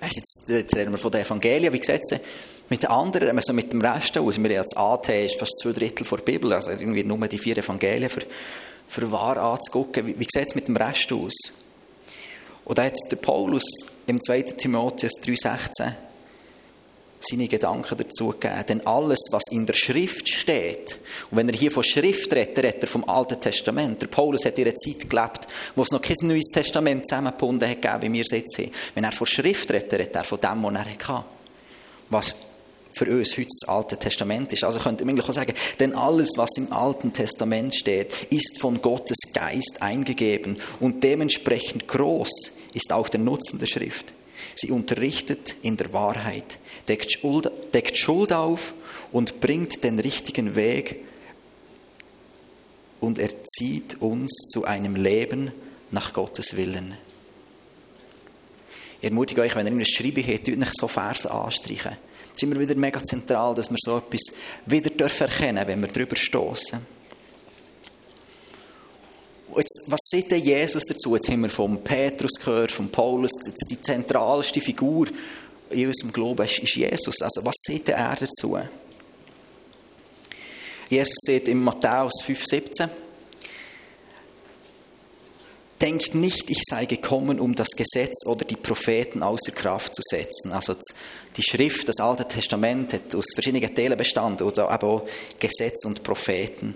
Jetzt, 0.00 0.44
jetzt 0.48 0.76
reden 0.76 0.92
wir 0.92 0.98
von 0.98 1.10
den 1.10 1.22
Evangelien, 1.22 1.72
wie 1.72 1.80
es 1.80 2.20
mit 2.68 2.82
den 2.82 2.90
anderen, 2.90 3.36
also 3.36 3.52
mit 3.52 3.72
dem 3.72 3.80
Rest 3.80 4.16
aus? 4.16 4.42
Wir 4.42 4.58
haben 4.58 4.64
das 4.64 4.76
AT, 4.76 5.08
ist 5.08 5.38
fast 5.38 5.58
zwei 5.60 5.72
Drittel 5.72 6.06
der 6.06 6.16
Bibel, 6.18 6.52
also 6.52 6.70
irgendwie 6.70 7.02
nur 7.02 7.18
die 7.26 7.38
vier 7.38 7.58
Evangelien 7.58 8.08
für, 8.08 8.22
für 8.86 9.10
wahr 9.10 9.36
anzugucken. 9.36 10.06
Wie, 10.06 10.18
wie 10.18 10.26
sieht 10.30 10.48
es 10.48 10.54
mit 10.54 10.68
dem 10.68 10.76
Rest 10.76 11.12
aus? 11.12 11.34
Und 12.64 12.78
da 12.78 12.84
hat 12.84 12.96
der 13.10 13.16
Paulus 13.16 13.64
im 14.06 14.20
2. 14.20 14.42
Timotheus 14.42 15.12
3,16 15.22 15.92
seine 17.20 17.48
Gedanken 17.48 17.96
dazu 17.96 18.28
gegeben. 18.28 18.64
Denn 18.68 18.86
alles, 18.86 19.18
was 19.30 19.42
in 19.50 19.66
der 19.66 19.74
Schrift 19.74 20.28
steht, 20.28 20.98
und 21.30 21.38
wenn 21.38 21.48
er 21.48 21.56
hier 21.56 21.70
von 21.70 21.84
Schrift 21.84 22.32
redet, 22.32 22.58
redet 22.58 22.82
er 22.82 22.88
vom 22.88 23.08
Alten 23.08 23.40
Testament. 23.40 24.02
Der 24.02 24.06
Paulus 24.08 24.44
hat 24.44 24.58
in 24.58 24.66
einer 24.66 24.76
Zeit 24.76 25.08
gelebt, 25.08 25.48
wo 25.74 25.82
es 25.82 25.90
noch 25.90 26.02
kein 26.02 26.16
neues 26.22 26.48
Testament 26.52 27.06
zusammengebunden 27.08 27.68
hat, 27.68 28.02
wie 28.02 28.12
wir 28.12 28.22
es 28.22 28.30
jetzt 28.30 28.56
sehen. 28.56 28.72
Wenn 28.94 29.04
er 29.04 29.12
von 29.12 29.26
Schrift 29.26 29.72
redet, 29.72 29.92
redet 29.92 30.16
er 30.16 30.24
von 30.24 30.40
dem, 30.40 30.62
was 30.62 30.74
er 30.74 30.84
hatte. 30.84 31.24
Was 32.10 32.36
für 32.92 33.06
uns 33.06 33.36
heute 33.36 33.48
das 33.60 33.68
Alte 33.68 33.96
Testament 33.96 34.52
ist. 34.52 34.64
Also 34.64 34.78
könnte 34.80 35.04
man 35.04 35.14
eigentlich 35.14 35.28
auch 35.28 35.34
sagen, 35.34 35.54
denn 35.78 35.94
alles, 35.94 36.30
was 36.36 36.56
im 36.56 36.72
Alten 36.72 37.12
Testament 37.12 37.74
steht, 37.74 38.26
ist 38.30 38.58
von 38.60 38.82
Gottes 38.82 39.18
Geist 39.32 39.80
eingegeben 39.80 40.56
und 40.80 41.04
dementsprechend 41.04 41.86
groß 41.86 42.30
ist 42.74 42.92
auch 42.92 43.08
der 43.08 43.20
Nutzen 43.20 43.58
der 43.58 43.66
Schrift. 43.66 44.12
Sie 44.54 44.70
unterrichtet 44.70 45.56
in 45.62 45.76
der 45.76 45.92
Wahrheit, 45.92 46.58
deckt 46.88 47.12
Schuld, 47.12 47.50
deckt 47.72 47.96
Schuld 47.96 48.32
auf 48.32 48.74
und 49.12 49.40
bringt 49.40 49.84
den 49.84 49.98
richtigen 49.98 50.56
Weg 50.56 51.04
und 53.00 53.18
erzieht 53.18 54.00
uns 54.00 54.32
zu 54.50 54.64
einem 54.64 54.96
Leben 54.96 55.52
nach 55.90 56.12
Gottes 56.12 56.56
Willen. 56.56 56.96
Ich 59.00 59.08
ermutige 59.08 59.42
euch, 59.42 59.54
wenn 59.54 59.66
ihr 59.66 59.72
ein 59.72 59.86
Schreiben 59.86 60.24
habt, 60.26 60.48
nicht 60.48 60.78
so 60.78 60.88
Verse 60.88 61.30
anstreichen. 61.30 61.96
Es 62.28 62.34
ist 62.34 62.42
immer 62.42 62.58
wieder 62.58 62.74
mega 62.74 63.02
zentral, 63.02 63.54
dass 63.54 63.70
wir 63.70 63.76
so 63.80 63.98
etwas 63.98 64.32
wieder 64.66 64.90
erkennen 64.90 65.56
dürfen, 65.56 65.68
wenn 65.68 65.80
wir 65.80 65.88
darüber 65.88 66.16
stoßen. 66.16 66.97
Jetzt, 69.56 69.82
was 69.86 70.00
sagt 70.04 70.32
denn 70.32 70.42
Jesus 70.42 70.84
dazu? 70.84 71.14
Jetzt 71.16 71.28
haben 71.28 71.42
wir 71.42 71.50
vom 71.50 71.82
Petrus 71.82 72.32
gehört, 72.38 72.70
von 72.70 72.90
Paulus, 72.90 73.30
die 73.70 73.80
zentralste 73.80 74.60
Figur 74.60 75.08
in 75.70 75.86
unserem 75.88 76.12
Glauben 76.12 76.46
ist 76.46 76.74
Jesus. 76.74 77.22
Also 77.22 77.44
was 77.44 77.54
sagt 77.66 77.88
er 77.88 78.16
dazu? 78.16 78.58
Jesus 80.88 81.16
sagt 81.26 81.48
in 81.48 81.62
Matthäus 81.62 82.22
5,17 82.26 82.88
Denkt 85.80 86.14
nicht, 86.16 86.50
ich 86.50 86.62
sei 86.68 86.86
gekommen, 86.86 87.38
um 87.38 87.54
das 87.54 87.68
Gesetz 87.68 88.26
oder 88.26 88.44
die 88.44 88.56
Propheten 88.56 89.22
außer 89.22 89.52
Kraft 89.52 89.94
zu 89.94 90.02
setzen. 90.04 90.50
Also 90.50 90.74
die 91.36 91.42
Schrift, 91.42 91.88
das 91.88 92.00
Alte 92.00 92.26
Testament 92.26 92.92
hat 92.92 93.14
aus 93.14 93.26
verschiedenen 93.32 93.72
Teilen 93.72 93.96
bestanden, 93.96 94.44
oder 94.44 94.68
aber 94.70 94.86
auch 94.88 95.08
Gesetz 95.38 95.84
und 95.84 96.02
Propheten. 96.02 96.74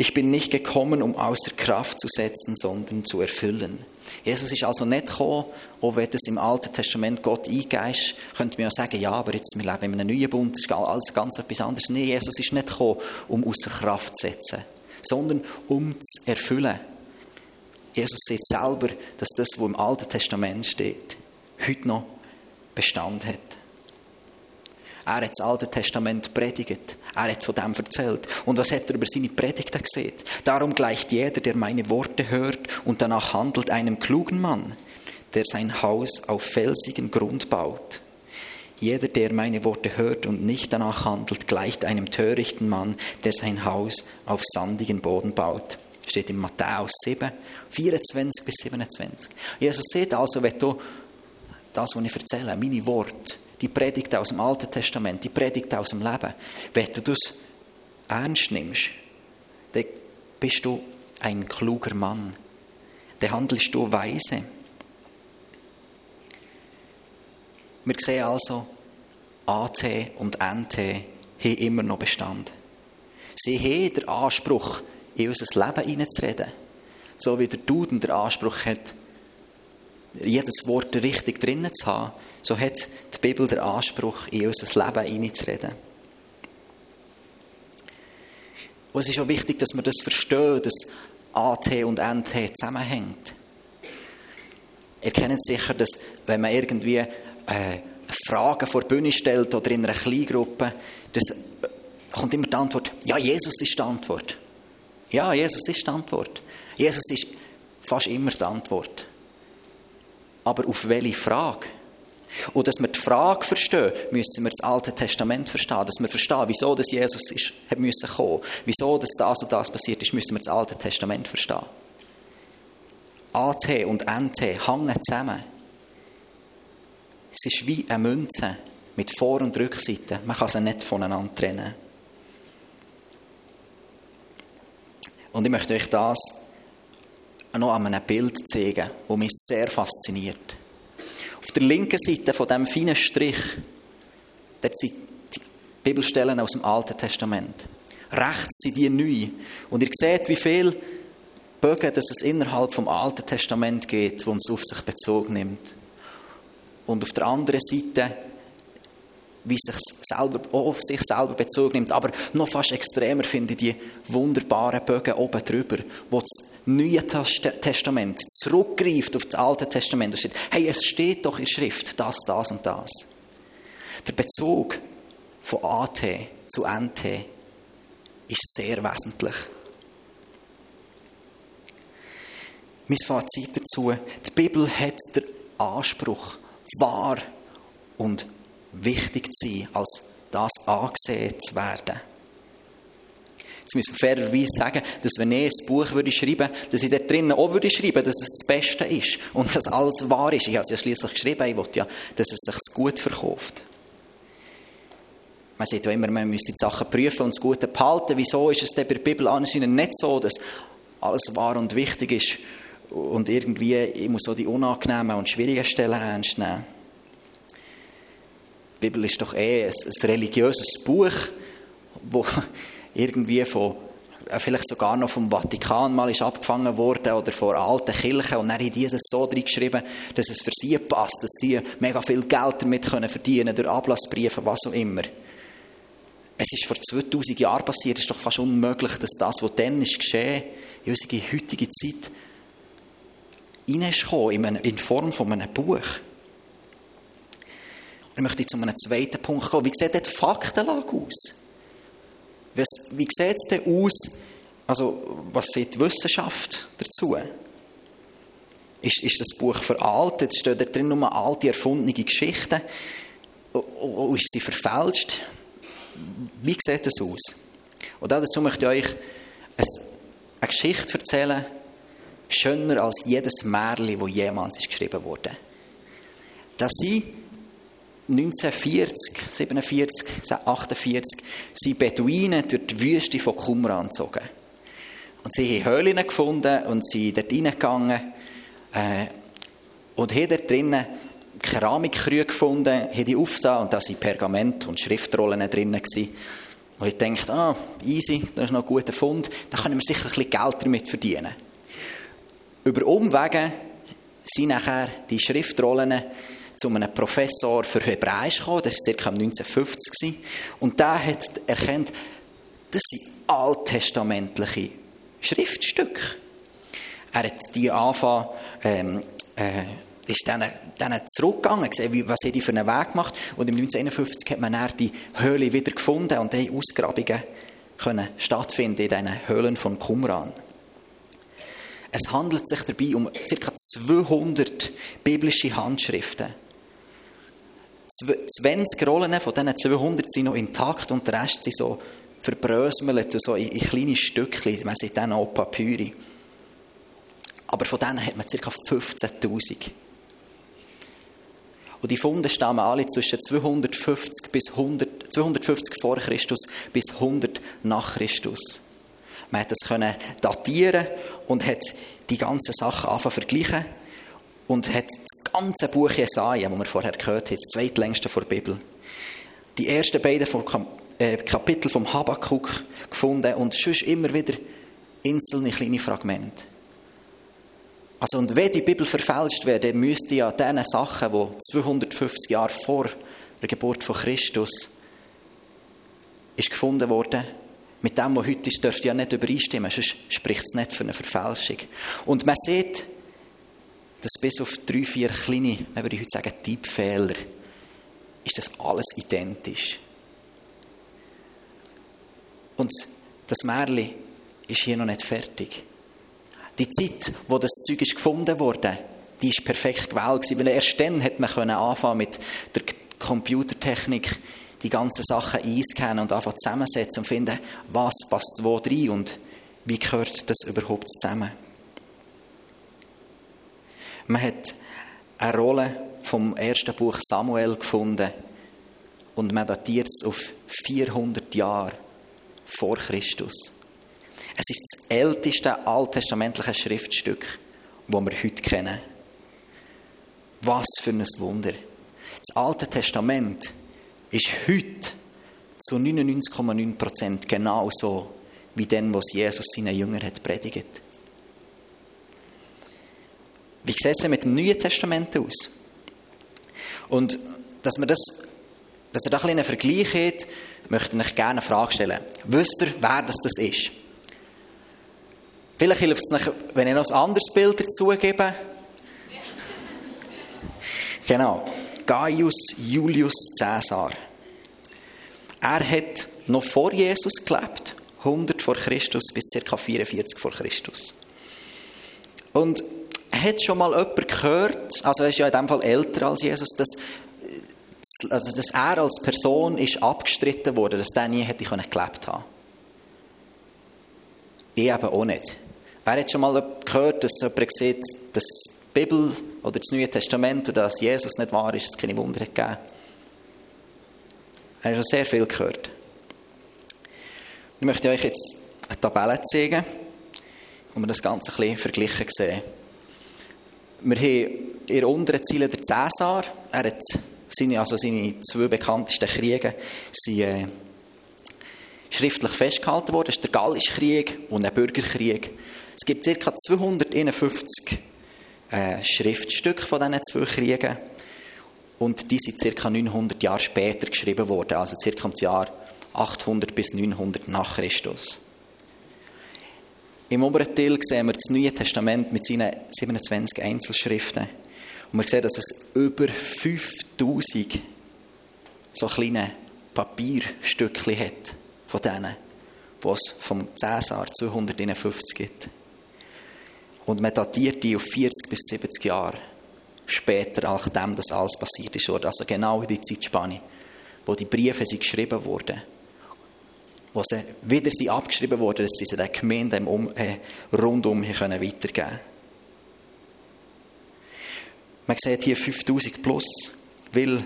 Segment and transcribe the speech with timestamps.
[0.00, 3.80] Ich bin nicht gekommen, um außer Kraft zu setzen, sondern zu erfüllen.
[4.24, 5.46] Jesus ist also nicht gekommen,
[5.80, 9.56] auch wenn das im Alten Testament Gott eingeist, könnte man ja sagen, ja, aber jetzt,
[9.56, 11.88] wir leben in einem neuen Bund, das ist alles ganz etwas anderes.
[11.88, 14.62] Nein, Jesus ist nicht gekommen, um außer Kraft zu setzen,
[15.02, 16.78] sondern um zu erfüllen.
[17.92, 21.16] Jesus sieht selber, dass das, was im Alten Testament steht,
[21.66, 22.04] heute noch
[22.76, 23.47] Bestand hat.
[25.08, 26.98] Er hat das Alte Testament predigt.
[27.14, 28.28] Er hat von dem erzählt.
[28.44, 30.12] Und was hat er über seine Predigten gesehen?
[30.44, 34.76] Darum gleicht jeder, der meine Worte hört und danach handelt, einem klugen Mann,
[35.32, 38.02] der sein Haus auf felsigen Grund baut.
[38.80, 43.64] Jeder, der meine Worte hört und nicht danach handelt, gleicht einem törichten Mann, der sein
[43.64, 45.78] Haus auf sandigen Boden baut.
[46.06, 47.32] Steht in Matthäus 7,
[47.70, 49.30] 24 bis 27.
[49.58, 50.78] Jesus sieht also, wenn du
[51.72, 55.88] das, was ich erzähle, meine Worte, die Predigt aus dem Alten Testament, die Predigt aus
[55.88, 56.34] dem Leben,
[56.74, 57.18] wenn du das
[58.08, 58.90] ernst nimmst,
[59.72, 59.84] dann
[60.38, 60.80] bist du
[61.20, 62.34] ein kluger Mann.
[63.20, 64.44] Dann handelst du weise.
[67.84, 68.66] Wir sehen also,
[69.46, 69.84] AT
[70.18, 72.52] und NT haben immer noch Bestand.
[73.34, 74.82] Sie haben den Anspruch,
[75.16, 76.46] in unser Leben hineinzureden.
[77.16, 78.94] So wie der Duden den Anspruch hat,
[80.22, 82.12] jedes Wort richtig drinnen zu haben,
[82.48, 85.70] so hat die Bibel den Anspruch, in unser Leben hineinzureden.
[88.94, 90.72] Und es ist auch wichtig, dass wir das verstehen, dass
[91.34, 93.34] AT und NT zusammenhängt.
[95.02, 95.90] Ihr kennt sicher, dass
[96.26, 97.06] wenn man irgendwie äh,
[98.26, 100.72] Fragen vor die Bühne stellt oder in einer Kleingruppe,
[101.12, 101.24] das
[102.10, 104.38] kommt immer die Antwort, ja, Jesus ist die Antwort.
[105.10, 106.42] Ja, Jesus ist die Antwort.
[106.78, 107.26] Jesus ist
[107.82, 109.04] fast immer die Antwort.
[110.44, 111.66] Aber auf welche Frage?
[112.52, 115.84] Und dass wir die Frage verstehen, müssen wir das Alte Testament verstehen.
[115.86, 118.40] Dass wir verstehen, wieso das Jesus ist, hat müssen kommen.
[118.64, 121.64] Wieso das, das und das passiert ist, müssen wir das Alte Testament verstehen.
[123.32, 125.42] AT und NT hängen zusammen.
[127.32, 128.58] Es ist wie eine Münze
[128.96, 130.20] mit Vor- und Rückseite.
[130.24, 131.74] Man kann sie nicht voneinander trennen.
[135.32, 136.18] Und ich möchte euch das
[137.56, 140.56] noch an einem Bild zeigen, das mich sehr fasziniert.
[141.40, 143.38] Auf der linken Seite von diesem feinen Strich,
[144.60, 144.92] dort sind
[145.34, 145.40] die
[145.84, 147.68] Bibelstellen aus dem Alten Testament.
[148.10, 149.28] Rechts sind die neu.
[149.70, 150.74] Und ihr seht, wie viele
[151.60, 155.74] Bögen dass es innerhalb vom Alten Testament geht, wo es auf sich Bezug nimmt.
[156.86, 158.16] Und auf der anderen Seite,
[159.44, 161.90] wie es sich selber, auf sich selber Bezug nimmt.
[161.92, 163.74] Aber noch fast extremer finde ich die
[164.06, 165.78] wunderbaren Bögen oben drüber,
[166.10, 171.38] wo das Neue Testament zurückgreift auf das Alte Testament und steht, hey, es steht doch
[171.38, 172.90] in Schrift das, das und das.
[174.06, 174.78] Der Bezug
[175.40, 176.02] von AT
[176.46, 177.24] zu NT
[178.28, 179.34] ist sehr wesentlich.
[182.86, 183.92] Mein Fazit dazu,
[184.26, 185.24] die Bibel hat den
[185.56, 186.36] Anspruch,
[186.78, 187.16] wahr
[187.96, 188.26] und
[188.72, 191.98] wichtig zu sein, als das angesehen zu werden.
[193.68, 196.98] Jetzt müssen wir fairerweise sagen, dass wenn ich ein Buch würde schreiben dass ich da
[196.98, 200.48] drinnen auch würde schreiben dass es das Beste ist und dass alles wahr ist.
[200.48, 203.62] Ich habe es ja schließlich geschrieben, ich wollte ja, dass es sich gut verkauft.
[205.58, 208.16] Man sagt ja immer, man müsse die Sachen prüfen und das Gute behalten.
[208.16, 210.32] Wieso ist es denn bei der Bibel anscheinend nicht so, dass
[211.02, 212.38] alles wahr und wichtig ist
[212.88, 216.64] und irgendwie, ich muss so die unangenehmen und schwierigen Stellen ernst nehmen?
[218.76, 221.12] Die Bibel ist doch eh ein, ein religiöses Buch,
[222.10, 222.24] wo
[222.98, 223.76] irgendwie von
[224.28, 228.48] äh, vielleicht sogar noch vom Vatikan mal ist abgefangen worden oder von alten Kirchen und
[228.48, 229.82] dann haben die das so drin geschrieben,
[230.14, 234.44] dass es für sie passt, dass sie mega viel Geld damit können verdienen durch Ablassbriefe,
[234.44, 235.02] was auch immer.
[236.36, 239.82] Es ist vor 2000 Jahren passiert, es ist doch fast unmöglich, dass das, was dann
[239.82, 240.44] ist geschehen,
[240.84, 242.10] in unsere heutige Zeit
[243.66, 245.80] hineingekommen in Form von einem Buch.
[248.16, 249.66] Ich möchte zu einem zweiten Punkt kommen.
[249.66, 251.37] Wie sieht die Faktenlage aus?
[252.58, 253.92] Wie sieht es denn aus,
[254.66, 257.16] also was sagt die Wissenschaft dazu?
[258.82, 260.34] Ist, ist das Buch veraltet?
[260.36, 262.60] Steht da drin nur alte, erfundene Geschichten?
[263.52, 265.20] Oder ist sie verfälscht?
[266.42, 267.34] Wie sieht das aus?
[268.00, 268.94] Und dazu möchte ich euch
[269.56, 271.44] eine Geschichte erzählen,
[272.28, 275.30] schöner als jedes Märchen, das jemals geschrieben wurde.
[276.56, 277.04] Das sind
[278.08, 280.06] 1940, 47,
[280.44, 281.04] 48
[281.54, 284.22] sind Beduinen durch die Wüste von Qumran gezogen.
[285.24, 288.00] Und sie haben Höhlen gefunden und sind dort reingegangen
[288.72, 289.06] äh,
[289.96, 290.86] und haben dort drinnen
[291.40, 295.80] Keramikkrüge gefunden, haben die aufgetan und da waren Pergament und Schriftrollen drinnen.
[296.78, 300.06] Und ich dachte, ah, easy, das ist noch ein guter Fund, da können wir sicher
[300.06, 301.34] ein bisschen Geld damit verdienen.
[302.64, 303.52] Über Umwege
[304.22, 306.02] sind nachher die Schriftrollen
[306.58, 309.10] zu einem Professor für Hebräisch gekommen, das war ca.
[309.10, 310.14] 1950.
[310.60, 311.92] Und der hat erkannt,
[312.70, 314.70] das sind alttestamentliche
[315.20, 316.16] Schriftstücke.
[317.12, 318.28] Er hat die angefangen,
[318.64, 319.02] ähm,
[319.36, 320.44] äh, ist dann,
[320.78, 324.72] dann zurückgegangen, gesehen, was sie für einen Weg gemacht Und im 1951 hat man dann
[324.78, 327.22] die Höhle wieder gefunden und die Ausgrabungen
[327.76, 330.32] können stattfinden in diesen Höhlen von Qumran.
[331.90, 333.52] Es handelt sich dabei um ca.
[333.54, 334.70] 200
[335.04, 336.34] biblische Handschriften.
[337.88, 341.80] 20 Rollen von diesen 200 sind noch intakt und der Rest sind so
[342.20, 344.60] verbröselt, so in, in kleine Stückchen.
[344.64, 345.94] Man sieht dann auch Papyri.
[347.46, 348.50] Aber von denen hat man ca.
[348.50, 349.70] 15.000.
[351.80, 356.40] Und die Funde stammen alle zwischen 250, bis 100, 250 vor Christus
[356.72, 358.60] bis 100 nach Christus.
[359.30, 360.86] Man hat das datieren
[361.26, 361.62] und hat
[362.10, 363.64] die ganzen Sachen anfangen vergleichen
[364.48, 364.86] und hat
[365.32, 368.58] ganze Buch Jesaja, das wir vorher gehört haben, das zweitlängste der Bibel,
[369.56, 370.26] die ersten beiden
[370.98, 374.34] äh, Kapitel vom Habakkuk gefunden und sonst immer wieder
[375.04, 376.44] einzelne kleine Fragmente.
[378.00, 382.88] Also, und wenn die Bibel verfälscht wäre, müsste ja diese Sachen, die 250 Jahre vor
[383.40, 384.70] der Geburt von Christus
[386.36, 387.24] ist gefunden worden,
[387.80, 390.92] mit dem, was heute ist, dürfte ja nicht übereinstimmen, sonst spricht es nicht für eine
[390.92, 391.58] Verfälschung.
[392.06, 392.84] Und man sieht,
[394.00, 397.14] dass bis auf drei, vier kleine, man würde heute sagen, Tippfehler,
[398.24, 399.78] ist das alles identisch.
[402.56, 402.72] Und
[403.26, 403.90] das Märchen
[404.46, 405.62] ist hier noch nicht fertig.
[406.58, 408.78] Die Zeit, wo das Zeug ist gefunden wurde,
[409.22, 412.18] die ist perfekt gewählt gewesen, weil erst dann hat man anfangen mit
[412.54, 412.62] der
[412.98, 414.18] Computertechnik
[414.62, 419.18] die ganzen Sachen einscannen und einfach zusammensetzen und finden, was passt wo rein und
[419.64, 421.30] wie gehört das überhaupt zusammen.
[424.08, 424.54] Man hat
[425.18, 428.10] eine Rolle vom ersten Buch Samuel gefunden
[429.14, 431.72] und man datiert es auf 400 Jahre
[432.46, 433.52] vor Christus.
[434.34, 437.38] Es ist das älteste alttestamentliche Schriftstück,
[437.86, 438.80] das wir heute kennen.
[440.40, 441.52] Was für ein Wunder.
[441.52, 443.52] Das Alte Testament
[444.10, 444.92] ist heute
[445.58, 448.14] zu 99,9% genau so,
[448.54, 450.82] wie dann, was Jesus seinen Jüngern hat predigt.
[453.68, 455.50] Wie sieht es mit dem Neuen Testament aus?
[456.88, 457.18] Und
[457.62, 457.98] dass, wir das,
[458.94, 460.26] dass ihr da ein einen Vergleich habt,
[460.70, 462.00] möchte ich euch gerne eine Frage stellen.
[462.24, 463.72] Wisst ihr, wer das, das ist?
[465.58, 468.34] Vielleicht hilft es euch, wenn ich noch ein anderes Bild dazu gebe.
[471.06, 471.46] Genau.
[471.84, 473.92] Gaius Julius Caesar.
[475.40, 479.56] Er hat noch vor Jesus gelebt, 100 vor Christus bis ca.
[479.56, 480.94] 44 vor Christus.
[482.32, 482.62] Und
[483.22, 486.48] hat schon mal jemand gehört, also er ist ja in dem Fall älter als Jesus,
[486.56, 486.68] dass,
[488.10, 492.24] also dass er als Person ist abgestritten wurde, dass der nie hätte gelebt haben
[494.54, 495.36] Ich eben auch nicht.
[495.84, 499.10] Wer hat schon mal gehört, dass jemand sieht, dass die Bibel
[499.42, 502.58] oder das Neue Testament oder dass Jesus nicht wahr ist, es keine Wunder gegeben
[504.60, 505.70] Ich habe schon sehr viel gehört.
[507.60, 508.36] Ich möchte euch jetzt
[508.68, 509.64] eine Tabelle zeigen,
[510.74, 512.42] wo wir das Ganze ein bisschen verglichen sehen.
[513.80, 514.04] Wir haben
[514.66, 516.24] in der unteren Ziele der Cäsar.
[516.50, 516.82] Er hat
[517.28, 519.54] seine, also seine zwei bekanntesten Kriege
[519.92, 520.46] sind, äh,
[521.90, 523.06] schriftlich festgehalten worden.
[523.06, 525.30] Das ist der Gallische Krieg und der Bürgerkrieg.
[525.76, 526.32] Es gibt ca.
[526.34, 527.78] 251
[528.50, 530.76] äh, Schriftstücke von diesen zwei Kriegen.
[531.78, 532.70] Und die sind ca.
[532.70, 535.06] 900 Jahre später geschrieben worden, also ca.
[535.06, 535.52] im Jahr
[535.92, 538.18] 800 bis 900 nach Christus.
[540.10, 544.26] Im oberen Teil sehen wir das Neue Testament mit seinen 27 Einzelschriften.
[544.90, 547.60] Und wir sehen, dass es über 5000
[548.72, 549.32] so kleine
[549.74, 551.34] Papierstückchen hat
[551.66, 552.16] von denen,
[552.80, 555.50] was es vom Cäsar 250 gibt.
[556.86, 559.18] Und man datiert die auf 40 bis 70 Jahre
[559.84, 561.90] später, nachdem das alles passiert ist.
[561.90, 563.42] Also genau in die Zeitspanne,
[564.06, 565.60] wo die Briefe sind geschrieben wurden
[566.92, 570.18] wo sie wieder sie abgeschrieben wurden, dass sie sie den Gemeinden um, äh,
[570.56, 572.00] rundum können weitergeben können.
[574.86, 576.24] Man sieht hier 5000 plus,
[576.92, 577.22] weil